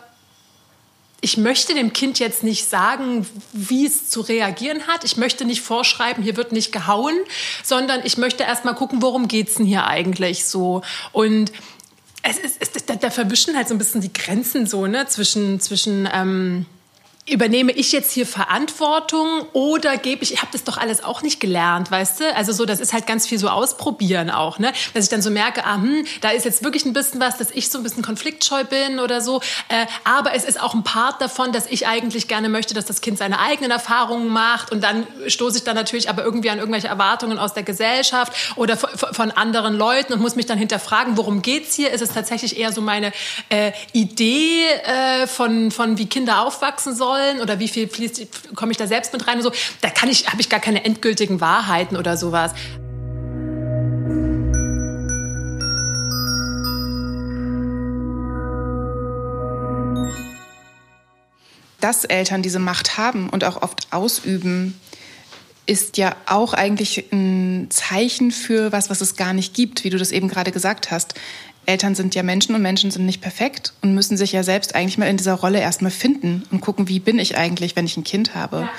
ich 1.20 1.36
möchte 1.36 1.74
dem 1.74 1.92
Kind 1.92 2.18
jetzt 2.18 2.42
nicht 2.42 2.68
sagen, 2.68 3.26
wie 3.52 3.86
es 3.86 4.08
zu 4.08 4.20
reagieren 4.22 4.86
hat. 4.86 5.04
Ich 5.04 5.16
möchte 5.16 5.44
nicht 5.44 5.60
vorschreiben, 5.60 6.22
hier 6.22 6.36
wird 6.36 6.52
nicht 6.52 6.72
gehauen, 6.72 7.14
sondern 7.62 8.00
ich 8.04 8.16
möchte 8.16 8.44
erst 8.44 8.64
mal 8.64 8.72
gucken, 8.72 9.02
worum 9.02 9.28
geht's 9.28 9.54
denn 9.54 9.66
hier 9.66 9.86
eigentlich 9.86 10.46
so. 10.46 10.82
Und 11.12 11.52
es 12.22 12.38
ist, 12.38 12.56
es, 12.60 12.86
da, 12.86 12.94
da 12.94 13.10
verwischen 13.10 13.56
halt 13.56 13.68
so 13.68 13.74
ein 13.74 13.78
bisschen 13.78 14.00
die 14.00 14.12
Grenzen 14.12 14.66
so, 14.66 14.86
ne, 14.86 15.06
zwischen, 15.08 15.60
zwischen 15.60 16.08
ähm, 16.12 16.66
übernehme 17.30 17.72
ich 17.72 17.92
jetzt 17.92 18.12
hier 18.12 18.26
Verantwortung 18.26 19.46
oder 19.52 19.96
gebe 19.96 20.22
ich, 20.22 20.32
ich 20.32 20.42
habe 20.42 20.50
das 20.52 20.64
doch 20.64 20.76
alles 20.76 21.04
auch 21.04 21.22
nicht 21.22 21.40
gelernt, 21.40 21.90
weißt 21.90 22.20
du? 22.20 22.36
Also 22.36 22.52
so, 22.52 22.66
das 22.66 22.80
ist 22.80 22.92
halt 22.92 23.06
ganz 23.06 23.26
viel 23.26 23.38
so 23.38 23.48
ausprobieren 23.48 24.30
auch, 24.30 24.58
ne? 24.58 24.72
Dass 24.94 25.04
ich 25.04 25.10
dann 25.10 25.22
so 25.22 25.30
merke, 25.30 25.64
ah, 25.64 25.76
hm, 25.76 26.04
da 26.20 26.30
ist 26.30 26.44
jetzt 26.44 26.64
wirklich 26.64 26.84
ein 26.84 26.92
bisschen 26.92 27.20
was, 27.20 27.38
dass 27.38 27.50
ich 27.52 27.70
so 27.70 27.78
ein 27.78 27.84
bisschen 27.84 28.02
konfliktscheu 28.02 28.64
bin 28.64 28.98
oder 28.98 29.20
so. 29.20 29.40
Äh, 29.68 29.86
aber 30.04 30.34
es 30.34 30.44
ist 30.44 30.60
auch 30.60 30.74
ein 30.74 30.82
Part 30.82 31.20
davon, 31.20 31.52
dass 31.52 31.66
ich 31.66 31.86
eigentlich 31.86 32.26
gerne 32.26 32.48
möchte, 32.48 32.74
dass 32.74 32.86
das 32.86 33.00
Kind 33.00 33.18
seine 33.18 33.38
eigenen 33.38 33.70
Erfahrungen 33.70 34.28
macht 34.28 34.72
und 34.72 34.82
dann 34.82 35.06
stoße 35.26 35.58
ich 35.58 35.64
dann 35.64 35.76
natürlich 35.76 36.08
aber 36.08 36.24
irgendwie 36.24 36.50
an 36.50 36.58
irgendwelche 36.58 36.88
Erwartungen 36.88 37.38
aus 37.38 37.54
der 37.54 37.62
Gesellschaft 37.62 38.32
oder 38.56 38.76
von 38.76 39.30
anderen 39.30 39.74
Leuten 39.76 40.12
und 40.12 40.20
muss 40.20 40.34
mich 40.34 40.46
dann 40.46 40.58
hinterfragen, 40.58 41.16
worum 41.16 41.42
geht's 41.42 41.74
hier? 41.76 41.92
Ist 41.92 42.00
es 42.00 42.12
tatsächlich 42.12 42.58
eher 42.58 42.72
so 42.72 42.80
meine 42.80 43.12
äh, 43.50 43.72
Idee 43.92 44.64
äh, 44.66 45.26
von, 45.28 45.70
von 45.70 45.96
wie 45.96 46.06
Kinder 46.06 46.42
aufwachsen 46.44 46.94
sollen? 46.94 47.19
Sollen 47.20 47.40
oder 47.40 47.58
wie 47.58 47.68
viel 47.68 47.88
fließt, 47.88 48.54
komme 48.54 48.72
ich 48.72 48.78
da 48.78 48.86
selbst 48.86 49.12
mit 49.12 49.26
rein 49.26 49.36
und 49.36 49.42
so. 49.42 49.52
Da 49.80 49.90
kann 49.90 50.08
ich, 50.08 50.28
habe 50.28 50.40
ich 50.40 50.48
gar 50.48 50.60
keine 50.60 50.84
endgültigen 50.84 51.40
Wahrheiten 51.40 51.96
oder 51.96 52.16
sowas. 52.16 52.52
Dass 61.80 62.04
Eltern 62.04 62.42
diese 62.42 62.58
Macht 62.58 62.98
haben 62.98 63.30
und 63.30 63.42
auch 63.44 63.62
oft 63.62 63.86
ausüben, 63.90 64.78
ist 65.64 65.96
ja 65.96 66.16
auch 66.26 66.52
eigentlich 66.52 67.06
ein 67.12 67.68
Zeichen 67.70 68.32
für 68.32 68.72
was, 68.72 68.90
was 68.90 69.00
es 69.00 69.16
gar 69.16 69.32
nicht 69.32 69.54
gibt, 69.54 69.84
wie 69.84 69.90
du 69.90 69.98
das 69.98 70.10
eben 70.10 70.28
gerade 70.28 70.50
gesagt 70.50 70.90
hast. 70.90 71.14
Eltern 71.66 71.94
sind 71.94 72.14
ja 72.14 72.22
Menschen 72.22 72.54
und 72.54 72.62
Menschen 72.62 72.90
sind 72.90 73.06
nicht 73.06 73.20
perfekt 73.20 73.72
und 73.82 73.94
müssen 73.94 74.16
sich 74.16 74.32
ja 74.32 74.42
selbst 74.42 74.74
eigentlich 74.74 74.98
mal 74.98 75.08
in 75.08 75.16
dieser 75.16 75.34
Rolle 75.34 75.60
erstmal 75.60 75.90
finden 75.90 76.42
und 76.50 76.60
gucken, 76.60 76.88
wie 76.88 77.00
bin 77.00 77.18
ich 77.18 77.36
eigentlich, 77.36 77.76
wenn 77.76 77.86
ich 77.86 77.96
ein 77.96 78.04
Kind 78.04 78.34
habe. 78.34 78.62
Ja. 78.62 78.70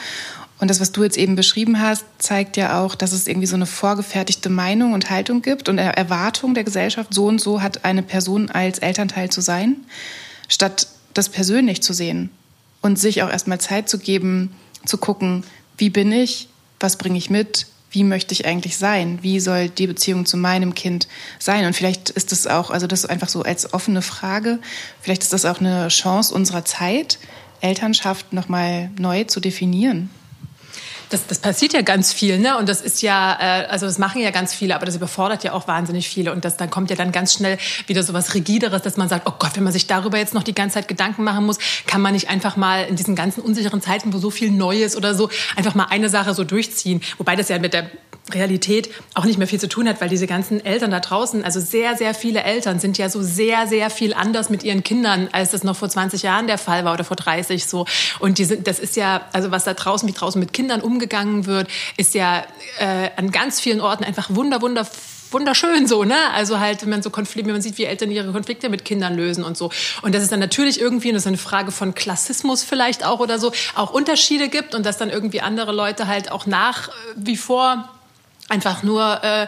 Und 0.62 0.70
das, 0.70 0.80
was 0.80 0.92
du 0.92 1.04
jetzt 1.04 1.18
eben 1.18 1.36
beschrieben 1.36 1.82
hast, 1.82 2.06
zeigt 2.20 2.56
ja 2.56 2.80
auch, 2.80 2.94
dass 2.94 3.14
es 3.14 3.28
irgendwie 3.28 3.48
so 3.48 3.56
eine 3.56 3.66
vorgefertigte 3.66 4.50
Meinung 4.50 4.94
und 4.94 5.10
Haltung 5.10 5.42
gibt 5.42 5.70
und 5.70 5.80
Erwartung 5.80 6.54
der 6.54 6.64
Gesellschaft, 6.64 7.14
so 7.14 7.26
und 7.26 7.42
so 7.42 7.64
hat 7.64 7.84
eine 7.84 8.04
Person 8.04 8.52
als 8.52 8.78
Elternteil 8.78 9.32
zu 9.32 9.42
sein, 9.42 9.78
statt 10.48 10.88
das 11.16 11.30
persönlich 11.30 11.82
zu 11.82 11.94
sehen 11.94 12.30
und 12.82 13.00
sich 13.00 13.24
auch 13.24 13.30
erstmal 13.32 13.60
Zeit 13.60 13.90
zu 13.90 13.98
geben, 13.98 14.54
zu 14.86 15.00
gucken, 15.00 15.44
wie 15.78 15.90
bin 15.90 16.12
ich, 16.12 16.48
was 16.80 16.96
bringe 16.96 17.18
ich 17.18 17.32
mit, 17.32 17.66
wie 17.92 18.04
möchte 18.04 18.34
ich 18.34 18.46
eigentlich 18.46 18.78
sein? 18.78 19.20
Wie 19.22 19.40
soll 19.40 19.70
die 19.70 19.88
Beziehung 19.88 20.26
zu 20.26 20.38
meinem 20.38 20.74
Kind 20.74 21.08
sein? 21.40 21.66
Und 21.66 21.76
vielleicht 21.76 22.10
ist 22.10 22.32
das 22.32 22.48
auch, 22.48 22.72
also 22.72 22.88
das 22.88 23.06
einfach 23.06 23.30
so 23.30 23.44
als 23.44 23.74
offene 23.74 24.02
Frage, 24.02 24.60
vielleicht 25.02 25.24
ist 25.24 25.34
das 25.34 25.46
auch 25.46 25.60
eine 25.60 25.90
Chance 25.90 26.34
unserer 26.34 26.66
Zeit, 26.66 27.20
Elternschaft 27.60 28.34
nochmal 28.34 28.90
neu 28.98 29.26
zu 29.26 29.40
definieren 29.40 30.10
das, 31.12 31.28
das 31.28 31.40
passiert 31.40 31.74
ja 31.74 31.82
ganz 31.82 32.14
viel, 32.14 32.40
ne? 32.40 32.58
Und 32.58 32.70
das 32.70 32.82
ist 32.82 33.02
ja, 33.02 33.38
äh, 33.40 33.66
also 33.68 33.86
das 33.86 33.98
machen 33.98 34.22
ja 34.22 34.32
ganz 34.32 34.54
viele, 34.54 34.76
aber 34.76 34.86
das 34.86 34.96
überfordert 34.96 35.44
ja 35.44 35.54
auch 35.54 35.68
wahnsinnig 35.68 36.08
viele. 36.08 36.32
Und 36.32 36.46
das, 36.46 36.58
dann 36.58 36.70
kommt 36.70 36.90
ja 36.90 36.96
dann 36.96 37.12
ganz 37.12 37.34
schnell 37.34 37.58
wieder 37.88 38.02
so 38.04 38.14
was 38.14 38.34
Rigideres, 38.34 38.82
dass 38.82 38.98
man 38.98 39.10
sagt, 39.10 39.28
oh 39.28 39.34
Gott, 39.38 39.56
wenn 39.56 39.64
man 39.64 39.74
sich 39.74 39.88
darüber 39.88 40.18
jetzt 40.18 40.34
noch 40.34 40.44
die 40.44 40.56
ganze 40.56 40.76
Zeit 40.76 40.88
Gedanken 40.88 41.24
machen 41.24 41.46
muss, 41.46 41.60
kann 41.86 42.02
man 42.02 42.14
nicht 42.14 42.30
einfach 42.30 42.56
mal 42.56 42.86
in 42.86 42.96
diesen 42.96 43.16
ganzen 43.16 43.42
unsicheren 43.42 43.82
Zeiten, 43.82 44.14
wo 44.14 44.18
so 44.18 44.30
viel 44.30 44.52
Neues 44.52 44.96
oder 44.96 45.14
so, 45.14 45.30
einfach 45.56 45.76
mal 45.76 45.86
eine 45.90 46.10
Sache 46.10 46.34
so 46.34 46.44
durchziehen. 46.44 47.02
Wobei 47.18 47.36
das 47.36 47.50
ja 47.50 47.60
mit 47.60 47.74
der 47.74 47.92
Realität 48.34 48.90
auch 49.14 49.26
nicht 49.26 49.38
mehr 49.38 49.48
viel 49.48 49.60
zu 49.60 49.70
tun 49.70 49.88
hat, 49.88 50.02
weil 50.02 50.10
diese 50.10 50.28
ganzen 50.28 50.64
Eltern 50.64 50.92
da 50.92 51.00
draußen, 51.00 51.44
also 51.44 51.60
sehr, 51.60 51.98
sehr 51.98 52.14
viele 52.14 52.44
Eltern 52.44 52.80
sind 52.80 52.98
ja 52.98 53.10
so 53.10 53.22
sehr, 53.22 53.68
sehr 53.68 53.90
viel 53.90 54.14
anders 54.14 54.50
mit 54.50 54.64
ihren 54.64 54.84
Kindern, 54.84 55.30
als 55.32 55.52
das 55.52 55.64
noch 55.64 55.76
vor 55.76 55.90
20 55.90 56.24
Jahren 56.24 56.48
der 56.48 56.58
Fall 56.58 56.86
war 56.86 56.94
oder 56.94 57.04
vor 57.04 57.18
30 57.18 57.66
so. 57.66 57.86
Und 58.20 58.38
die 58.38 58.46
sind, 58.46 58.68
das 58.68 58.80
ist 58.80 58.96
ja, 58.96 59.22
also 59.34 59.52
was 59.52 59.64
da 59.64 59.74
draußen, 59.74 60.08
wie 60.08 60.14
draußen 60.14 60.40
mit 60.40 60.54
Kindern 60.54 60.82
umgegangen 60.82 61.46
wird, 61.46 61.68
ist 61.98 62.14
ja 62.14 62.46
äh, 62.80 63.10
an 63.16 63.32
ganz 63.32 63.60
vielen 63.60 63.82
Orten 63.82 64.04
einfach 64.04 64.34
wunder, 64.34 64.62
wunder 64.62 64.86
wunderschön 65.32 65.88
so, 65.88 66.04
ne? 66.04 66.18
Also 66.34 66.60
halt, 66.60 66.82
wenn 66.84 66.90
man 66.90 67.02
so 67.02 67.10
Konflikte, 67.10 67.48
wenn 67.48 67.56
man 67.56 67.62
sieht, 67.62 67.78
wie 67.78 67.86
Eltern 67.86 68.12
ihre 68.12 68.32
Konflikte 68.32 68.70
mit 68.70 68.86
Kindern 68.86 69.16
lösen 69.16 69.44
und 69.44 69.58
so. 69.58 69.72
Und 70.02 70.14
dass 70.14 70.24
es 70.24 70.30
dann 70.30 70.40
natürlich 70.40 70.80
irgendwie, 70.80 71.10
und 71.10 71.16
das 71.16 71.24
ist 71.24 71.28
eine 71.28 71.38
Frage 71.38 71.72
von 71.72 71.96
Klassismus 71.96 72.64
vielleicht 72.64 73.06
auch 73.06 73.20
oder 73.20 73.40
so, 73.40 73.52
auch 73.76 73.92
Unterschiede 73.92 74.50
gibt 74.50 74.76
und 74.76 74.86
dass 74.86 74.98
dann 74.98 75.10
irgendwie 75.10 75.42
andere 75.42 75.72
Leute 75.72 76.08
halt 76.08 76.32
auch 76.32 76.46
nach 76.46 76.90
äh, 76.90 76.92
wie 77.16 77.38
vor 77.38 77.90
einfach 78.52 78.84
nur 78.84 79.24
äh, 79.24 79.48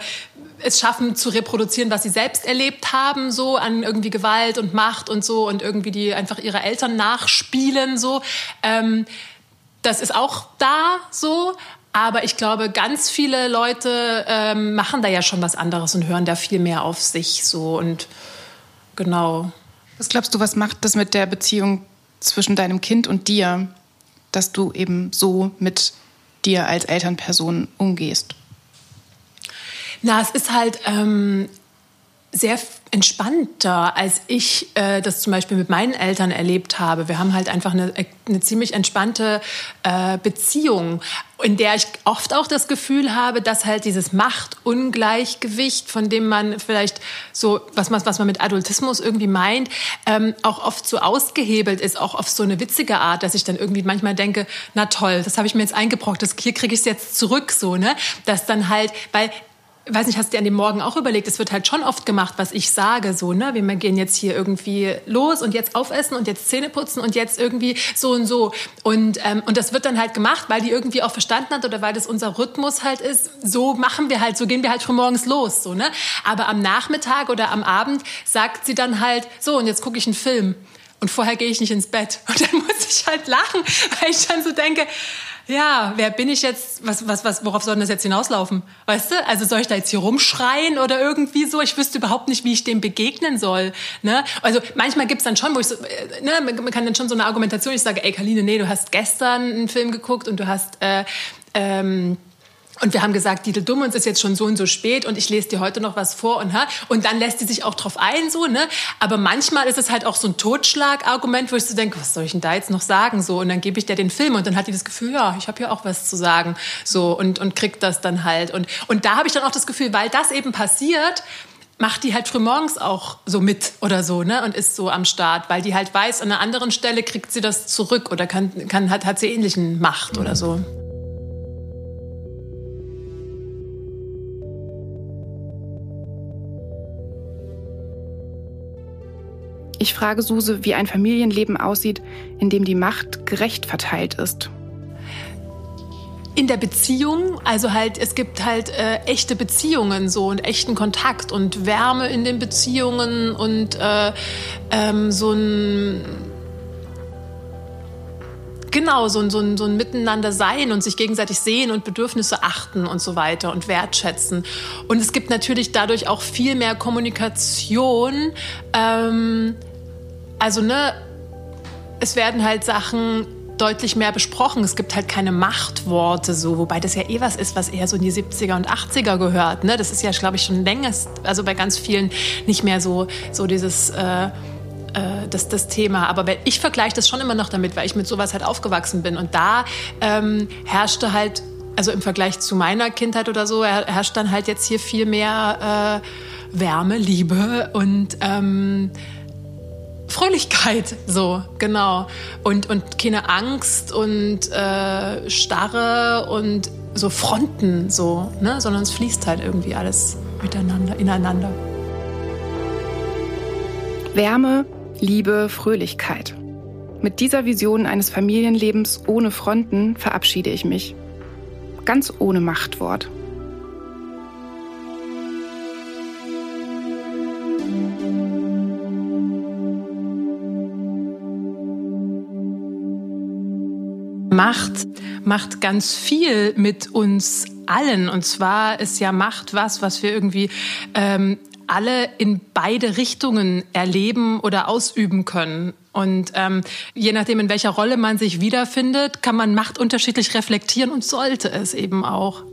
es 0.63 0.79
schaffen 0.79 1.15
zu 1.15 1.29
reproduzieren, 1.29 1.91
was 1.91 2.03
sie 2.03 2.09
selbst 2.09 2.45
erlebt 2.45 2.93
haben, 2.93 3.31
so 3.31 3.57
an 3.57 3.83
irgendwie 3.83 4.09
Gewalt 4.09 4.57
und 4.57 4.73
Macht 4.73 5.09
und 5.09 5.23
so 5.23 5.47
und 5.47 5.61
irgendwie 5.61 5.91
die 5.91 6.13
einfach 6.13 6.39
ihre 6.39 6.61
Eltern 6.61 6.95
nachspielen, 6.95 7.97
so. 7.97 8.21
Ähm, 8.63 9.05
das 9.81 10.01
ist 10.01 10.15
auch 10.15 10.47
da 10.57 10.95
so. 11.11 11.53
Aber 11.91 12.23
ich 12.23 12.37
glaube, 12.37 12.71
ganz 12.71 13.11
viele 13.11 13.47
Leute 13.49 14.25
ähm, 14.27 14.73
machen 14.73 15.03
da 15.03 15.09
ja 15.09 15.21
schon 15.21 15.43
was 15.43 15.55
anderes 15.55 15.93
und 15.93 16.07
hören 16.07 16.25
da 16.25 16.35
viel 16.35 16.57
mehr 16.57 16.83
auf 16.83 16.99
sich 16.99 17.45
so 17.45 17.77
und 17.77 18.07
genau. 18.95 19.51
Was 19.99 20.09
glaubst 20.09 20.33
du, 20.33 20.39
was 20.39 20.55
macht 20.55 20.77
das 20.81 20.95
mit 20.95 21.13
der 21.13 21.27
Beziehung 21.27 21.85
zwischen 22.19 22.55
deinem 22.55 22.81
Kind 22.81 23.05
und 23.05 23.27
dir, 23.27 23.67
dass 24.31 24.53
du 24.53 24.71
eben 24.71 25.11
so 25.13 25.51
mit 25.59 25.93
dir 26.45 26.67
als 26.67 26.85
Elternperson 26.85 27.67
umgehst? 27.77 28.33
Na, 30.03 30.19
es 30.21 30.31
ist 30.31 30.51
halt 30.51 30.79
ähm, 30.85 31.47
sehr 32.33 32.59
entspannter, 32.91 33.95
als 33.95 34.21
ich 34.27 34.67
äh, 34.75 35.01
das 35.01 35.21
zum 35.21 35.31
Beispiel 35.31 35.55
mit 35.55 35.69
meinen 35.69 35.93
Eltern 35.93 36.29
erlebt 36.29 36.79
habe. 36.79 37.07
Wir 37.07 37.19
haben 37.19 37.33
halt 37.33 37.47
einfach 37.47 37.73
eine, 37.73 37.93
eine 38.27 38.39
ziemlich 38.41 38.73
entspannte 38.73 39.39
äh, 39.83 40.17
Beziehung, 40.17 41.01
in 41.41 41.55
der 41.55 41.75
ich 41.75 41.87
oft 42.03 42.33
auch 42.35 42.47
das 42.47 42.67
Gefühl 42.67 43.15
habe, 43.15 43.41
dass 43.41 43.65
halt 43.65 43.85
dieses 43.85 44.13
Machtungleichgewicht, 44.13 45.89
von 45.89 46.09
dem 46.09 46.27
man 46.27 46.59
vielleicht 46.59 46.99
so, 47.31 47.61
was 47.75 47.89
man, 47.89 48.05
was 48.05 48.19
man 48.19 48.27
mit 48.27 48.41
Adultismus 48.41 48.99
irgendwie 48.99 49.27
meint, 49.27 49.69
ähm, 50.05 50.35
auch 50.41 50.65
oft 50.65 50.87
so 50.87 50.97
ausgehebelt 50.97 51.79
ist, 51.79 51.99
auch 51.99 52.13
auf 52.13 52.27
so 52.27 52.43
eine 52.43 52.59
witzige 52.59 52.97
Art, 52.97 53.23
dass 53.23 53.35
ich 53.35 53.43
dann 53.43 53.55
irgendwie 53.55 53.83
manchmal 53.83 54.15
denke, 54.15 54.47
na 54.73 54.87
toll, 54.87 55.21
das 55.23 55.37
habe 55.37 55.47
ich 55.47 55.55
mir 55.55 55.61
jetzt 55.61 55.73
eingebrockt, 55.73 56.21
das, 56.21 56.35
hier 56.37 56.53
kriege 56.53 56.73
ich 56.73 56.81
es 56.81 56.85
jetzt 56.85 57.17
zurück, 57.17 57.51
so, 57.51 57.77
ne? 57.77 57.95
Dass 58.25 58.45
dann 58.45 58.69
halt, 58.69 58.91
weil 59.11 59.31
weiß 59.89 60.07
nicht, 60.07 60.17
hast 60.17 60.27
du 60.27 60.31
dir 60.31 60.37
an 60.37 60.45
dem 60.45 60.53
Morgen 60.53 60.81
auch 60.81 60.95
überlegt, 60.95 61.27
es 61.27 61.39
wird 61.39 61.51
halt 61.51 61.67
schon 61.67 61.83
oft 61.83 62.05
gemacht, 62.05 62.35
was 62.37 62.53
ich 62.53 62.71
sage, 62.71 63.13
so, 63.13 63.33
ne? 63.33 63.53
Wir 63.53 63.61
gehen 63.75 63.97
jetzt 63.97 64.15
hier 64.15 64.33
irgendwie 64.33 64.95
los 65.05 65.41
und 65.41 65.53
jetzt 65.53 65.75
aufessen 65.75 66.15
und 66.15 66.25
jetzt 66.25 66.47
Zähne 66.47 66.69
putzen 66.69 67.01
und 67.01 67.15
jetzt 67.15 67.37
irgendwie 67.37 67.75
so 67.93 68.11
und 68.11 68.25
so. 68.25 68.53
Und, 68.83 69.19
ähm, 69.25 69.43
und 69.45 69.57
das 69.57 69.73
wird 69.73 69.83
dann 69.83 69.99
halt 69.99 70.13
gemacht, 70.13 70.45
weil 70.47 70.61
die 70.61 70.69
irgendwie 70.69 71.03
auch 71.03 71.11
verstanden 71.11 71.53
hat 71.53 71.65
oder 71.65 71.81
weil 71.81 71.93
das 71.93 72.07
unser 72.07 72.37
Rhythmus 72.37 72.83
halt 72.83 73.01
ist. 73.01 73.29
So 73.43 73.73
machen 73.73 74.09
wir 74.09 74.21
halt, 74.21 74.37
so 74.37 74.47
gehen 74.47 74.63
wir 74.63 74.69
halt 74.69 74.83
schon 74.83 74.95
morgens 74.95 75.25
los, 75.25 75.63
so, 75.63 75.73
ne? 75.73 75.85
Aber 76.23 76.47
am 76.47 76.61
Nachmittag 76.61 77.29
oder 77.29 77.51
am 77.51 77.63
Abend 77.63 78.03
sagt 78.23 78.65
sie 78.65 78.75
dann 78.75 79.01
halt, 79.01 79.27
so, 79.39 79.57
und 79.57 79.67
jetzt 79.67 79.81
gucke 79.81 79.97
ich 79.97 80.07
einen 80.07 80.13
Film. 80.13 80.55
Und 81.03 81.09
vorher 81.09 81.35
gehe 81.35 81.49
ich 81.49 81.59
nicht 81.59 81.71
ins 81.71 81.87
Bett. 81.87 82.21
Und 82.29 82.39
dann 82.39 82.53
muss 82.61 82.87
ich 82.89 83.05
halt 83.05 83.27
lachen, 83.27 83.59
weil 83.99 84.09
ich 84.09 84.25
dann 84.25 84.41
so 84.41 84.53
denke, 84.53 84.87
ja, 85.47 85.91
wer 85.97 86.09
bin 86.11 86.29
ich 86.29 86.43
jetzt? 86.43 86.87
Was, 86.87 87.05
was, 87.09 87.25
was, 87.25 87.43
worauf 87.43 87.61
soll 87.61 87.73
denn 87.73 87.81
das 87.81 87.89
jetzt 87.89 88.03
hinauslaufen? 88.03 88.63
Weißt 88.85 89.11
du? 89.11 89.27
Also 89.27 89.43
soll 89.43 89.59
ich 89.59 89.67
da 89.67 89.75
jetzt 89.75 89.89
hier 89.89 89.99
rumschreien 89.99 90.79
oder 90.79 91.01
irgendwie 91.01 91.43
so? 91.43 91.59
Ich 91.59 91.75
wüsste 91.75 91.97
überhaupt 91.97 92.29
nicht, 92.29 92.45
wie 92.45 92.53
ich 92.53 92.63
dem 92.63 92.79
begegnen 92.79 93.37
soll. 93.37 93.73
Ne? 94.01 94.23
Also 94.41 94.61
manchmal 94.75 95.05
gibt's 95.05 95.25
dann 95.25 95.35
schon, 95.35 95.53
wo 95.53 95.59
ich 95.59 95.67
so, 95.67 95.75
äh, 95.75 96.21
ne, 96.21 96.39
man 96.39 96.71
kann 96.71 96.85
dann 96.85 96.95
schon 96.95 97.09
so 97.09 97.15
eine 97.15 97.25
Argumentation, 97.25 97.73
ich 97.73 97.81
sage, 97.81 98.01
ey 98.01 98.13
Kaline, 98.13 98.41
nee, 98.41 98.57
du 98.57 98.69
hast 98.69 98.93
gestern 98.93 99.41
einen 99.41 99.67
Film 99.67 99.91
geguckt 99.91 100.29
und 100.29 100.39
du 100.39 100.47
hast 100.47 100.77
äh, 100.79 101.03
ähm, 101.53 102.15
und 102.81 102.93
wir 102.93 103.01
haben 103.01 103.13
gesagt, 103.13 103.45
Dietel 103.45 103.63
Dumm, 103.63 103.81
uns 103.81 103.93
ist 103.95 104.05
jetzt 104.05 104.19
schon 104.19 104.35
so 104.35 104.45
und 104.45 104.57
so 104.57 104.65
spät 104.65 105.05
und 105.05 105.17
ich 105.17 105.29
lese 105.29 105.49
dir 105.49 105.59
heute 105.59 105.79
noch 105.79 105.95
was 105.95 106.15
vor 106.15 106.37
und 106.37 106.53
ha, 106.53 106.67
und 106.89 107.05
dann 107.05 107.19
lässt 107.19 107.39
sie 107.39 107.45
sich 107.45 107.63
auch 107.63 107.75
drauf 107.75 107.97
ein, 107.97 108.29
so, 108.31 108.47
ne? 108.47 108.67
Aber 108.99 109.17
manchmal 109.17 109.67
ist 109.67 109.77
es 109.77 109.91
halt 109.91 110.05
auch 110.05 110.15
so 110.15 110.27
ein 110.27 110.37
Totschlagargument, 110.37 111.51
wo 111.51 111.55
ich 111.55 111.65
so 111.65 111.75
denke, 111.75 111.99
was 111.99 112.13
soll 112.13 112.23
ich 112.23 112.31
denn 112.31 112.41
da 112.41 112.53
jetzt 112.53 112.71
noch 112.71 112.81
sagen, 112.81 113.21
so? 113.21 113.39
Und 113.39 113.49
dann 113.49 113.61
gebe 113.61 113.77
ich 113.77 113.85
dir 113.85 113.95
den 113.95 114.09
Film 114.09 114.35
und 114.35 114.47
dann 114.47 114.55
hat 114.55 114.67
die 114.67 114.71
das 114.71 114.85
Gefühl, 114.85 115.13
ja, 115.13 115.35
ich 115.37 115.47
habe 115.47 115.61
ja 115.61 115.71
auch 115.71 115.85
was 115.85 116.09
zu 116.09 116.15
sagen, 116.15 116.55
so, 116.83 117.17
und, 117.17 117.39
und 117.39 117.55
kriegt 117.55 117.83
das 117.83 118.01
dann 118.01 118.23
halt. 118.23 118.51
Und, 118.51 118.67
und 118.87 119.05
da 119.05 119.17
habe 119.17 119.27
ich 119.27 119.33
dann 119.33 119.43
auch 119.43 119.51
das 119.51 119.67
Gefühl, 119.67 119.93
weil 119.93 120.09
das 120.09 120.31
eben 120.31 120.51
passiert, 120.51 121.23
macht 121.77 122.03
die 122.03 122.13
halt 122.13 122.27
frühmorgens 122.27 122.77
auch 122.77 123.17
so 123.25 123.39
mit 123.39 123.73
oder 123.81 124.03
so, 124.03 124.23
ne? 124.23 124.43
Und 124.43 124.55
ist 124.55 124.75
so 124.75 124.89
am 124.89 125.05
Start, 125.05 125.49
weil 125.49 125.61
die 125.61 125.75
halt 125.75 125.93
weiß, 125.93 126.21
an 126.21 126.31
einer 126.31 126.41
anderen 126.41 126.71
Stelle 126.71 127.03
kriegt 127.03 127.31
sie 127.31 127.41
das 127.41 127.67
zurück 127.67 128.11
oder 128.11 128.25
kann, 128.25 128.67
kann, 128.67 128.89
hat, 128.89 129.05
hat 129.05 129.19
sie 129.19 129.27
ähnlichen 129.27 129.79
Macht 129.79 130.17
oder 130.17 130.35
so. 130.35 130.59
Ich 139.83 139.93
frage 139.93 140.21
Suse, 140.21 140.63
wie 140.63 140.75
ein 140.75 140.87
Familienleben 140.87 141.57
aussieht, 141.57 142.01
in 142.39 142.49
dem 142.49 142.63
die 142.63 142.73
Macht 142.73 143.25
gerecht 143.25 143.65
verteilt 143.65 144.13
ist. 144.13 144.49
In 146.35 146.47
der 146.47 146.55
Beziehung, 146.55 147.41
also 147.43 147.73
halt, 147.73 147.97
es 147.97 148.15
gibt 148.15 148.45
halt 148.45 148.69
äh, 148.69 148.99
echte 149.07 149.35
Beziehungen 149.35 150.07
so 150.07 150.27
und 150.27 150.45
echten 150.45 150.73
Kontakt 150.73 151.33
und 151.33 151.65
Wärme 151.65 152.07
in 152.07 152.23
den 152.23 152.39
Beziehungen 152.39 153.35
und 153.35 153.75
äh, 153.75 154.13
ähm, 154.71 155.11
so 155.11 155.33
ein 155.33 156.05
Genau, 158.71 159.07
so 159.07 159.19
ein, 159.19 159.29
so, 159.29 159.37
ein, 159.37 159.55
so 159.55 159.65
ein 159.65 159.77
Miteinander 159.77 160.31
sein 160.31 160.71
und 160.71 160.83
sich 160.83 160.97
gegenseitig 160.97 161.39
sehen 161.39 161.69
und 161.69 161.83
Bedürfnisse 161.83 162.41
achten 162.41 162.87
und 162.87 162.99
so 163.03 163.15
weiter 163.15 163.51
und 163.51 163.67
wertschätzen. 163.67 164.45
Und 164.87 164.99
es 164.99 165.11
gibt 165.11 165.29
natürlich 165.29 165.73
dadurch 165.73 166.07
auch 166.07 166.21
viel 166.21 166.55
mehr 166.55 166.73
Kommunikation. 166.73 168.31
Ähm, 168.73 169.55
also, 170.43 170.59
ne, 170.59 170.93
es 172.01 172.17
werden 172.17 172.43
halt 172.43 172.65
Sachen 172.65 173.25
deutlich 173.57 173.95
mehr 173.95 174.11
besprochen. 174.11 174.61
Es 174.61 174.75
gibt 174.75 174.93
halt 174.93 175.07
keine 175.07 175.31
Machtworte 175.31 176.33
so, 176.33 176.57
wobei 176.57 176.81
das 176.81 176.95
ja 176.95 177.07
eh 177.07 177.21
was 177.21 177.37
ist, 177.37 177.55
was 177.55 177.69
eher 177.69 177.87
so 177.87 177.95
in 177.95 178.01
die 178.01 178.11
70er 178.11 178.57
und 178.57 178.67
80er 178.67 179.17
gehört. 179.17 179.63
Ne? 179.63 179.77
Das 179.77 179.93
ist 179.93 180.03
ja, 180.03 180.11
glaube 180.11 180.35
ich, 180.35 180.43
schon 180.43 180.65
längst, 180.65 181.07
also 181.23 181.45
bei 181.45 181.53
ganz 181.53 181.77
vielen 181.77 182.11
nicht 182.45 182.63
mehr 182.63 182.81
so, 182.81 183.07
so 183.31 183.47
dieses... 183.47 183.89
Äh, 183.91 184.25
äh, 184.25 185.27
das, 185.29 185.47
das 185.47 185.69
Thema. 185.69 186.07
Aber 186.07 186.25
ich 186.43 186.59
vergleiche 186.59 186.95
das 186.95 187.07
schon 187.07 187.21
immer 187.21 187.33
noch 187.35 187.49
damit, 187.49 187.75
weil 187.77 187.85
ich 187.85 187.95
mit 187.95 188.05
sowas 188.05 188.33
halt 188.33 188.43
aufgewachsen 188.43 189.01
bin. 189.01 189.17
Und 189.17 189.33
da 189.33 189.65
ähm, 190.01 190.49
herrschte 190.65 191.13
halt, 191.13 191.41
also 191.77 191.91
im 191.91 192.01
Vergleich 192.01 192.39
zu 192.41 192.55
meiner 192.55 192.91
Kindheit 192.91 193.29
oder 193.29 193.47
so, 193.47 193.63
herrscht 193.63 194.15
dann 194.17 194.29
halt 194.29 194.47
jetzt 194.47 194.67
hier 194.67 194.79
viel 194.79 195.07
mehr 195.07 196.01
äh, 196.03 196.59
Wärme, 196.59 196.97
Liebe 196.97 197.71
und 197.73 198.17
ähm, 198.21 198.91
Fröhlichkeit, 200.13 200.95
so, 201.07 201.41
genau. 201.57 202.07
Und, 202.43 202.69
und 202.69 202.99
keine 202.99 203.29
Angst 203.29 203.91
und 203.91 204.51
äh, 204.51 205.29
Starre 205.29 206.29
und 206.29 206.69
so 206.93 207.09
Fronten, 207.09 207.89
so, 207.89 208.31
ne? 208.39 208.61
sondern 208.61 208.83
es 208.83 208.91
fließt 208.91 209.25
halt 209.25 209.41
irgendwie 209.43 209.73
alles 209.73 210.17
miteinander, 210.41 210.97
ineinander. 210.97 211.49
Wärme, 214.13 214.65
Liebe, 214.99 215.49
Fröhlichkeit. 215.49 216.35
Mit 217.01 217.19
dieser 217.19 217.45
Vision 217.45 217.87
eines 217.87 218.11
Familienlebens 218.11 219.01
ohne 219.07 219.31
Fronten 219.31 219.97
verabschiede 219.97 220.51
ich 220.51 220.63
mich. 220.63 220.95
Ganz 221.85 222.13
ohne 222.19 222.39
Machtwort. 222.39 223.09
Macht 234.33 234.87
macht 235.25 235.61
ganz 235.61 235.95
viel 235.95 236.53
mit 236.57 236.91
uns 236.91 237.45
allen. 237.65 238.09
Und 238.09 238.25
zwar 238.25 238.79
ist 238.79 238.99
ja 238.99 239.11
Macht 239.11 239.53
was, 239.53 239.81
was 239.81 240.03
wir 240.03 240.13
irgendwie 240.13 240.49
ähm, 240.93 241.37
alle 241.67 242.09
in 242.17 242.41
beide 242.53 242.97
Richtungen 242.97 243.63
erleben 243.73 244.39
oder 244.39 244.67
ausüben 244.67 245.25
können. 245.25 245.73
Und 245.91 246.31
ähm, 246.33 246.61
je 246.95 247.11
nachdem, 247.11 247.39
in 247.39 247.49
welcher 247.49 247.69
Rolle 247.69 247.97
man 247.97 248.17
sich 248.17 248.41
wiederfindet, 248.41 249.21
kann 249.21 249.35
man 249.35 249.53
Macht 249.53 249.77
unterschiedlich 249.77 250.33
reflektieren 250.33 250.91
und 250.91 251.03
sollte 251.03 251.51
es 251.51 251.73
eben 251.73 252.03
auch. 252.03 252.43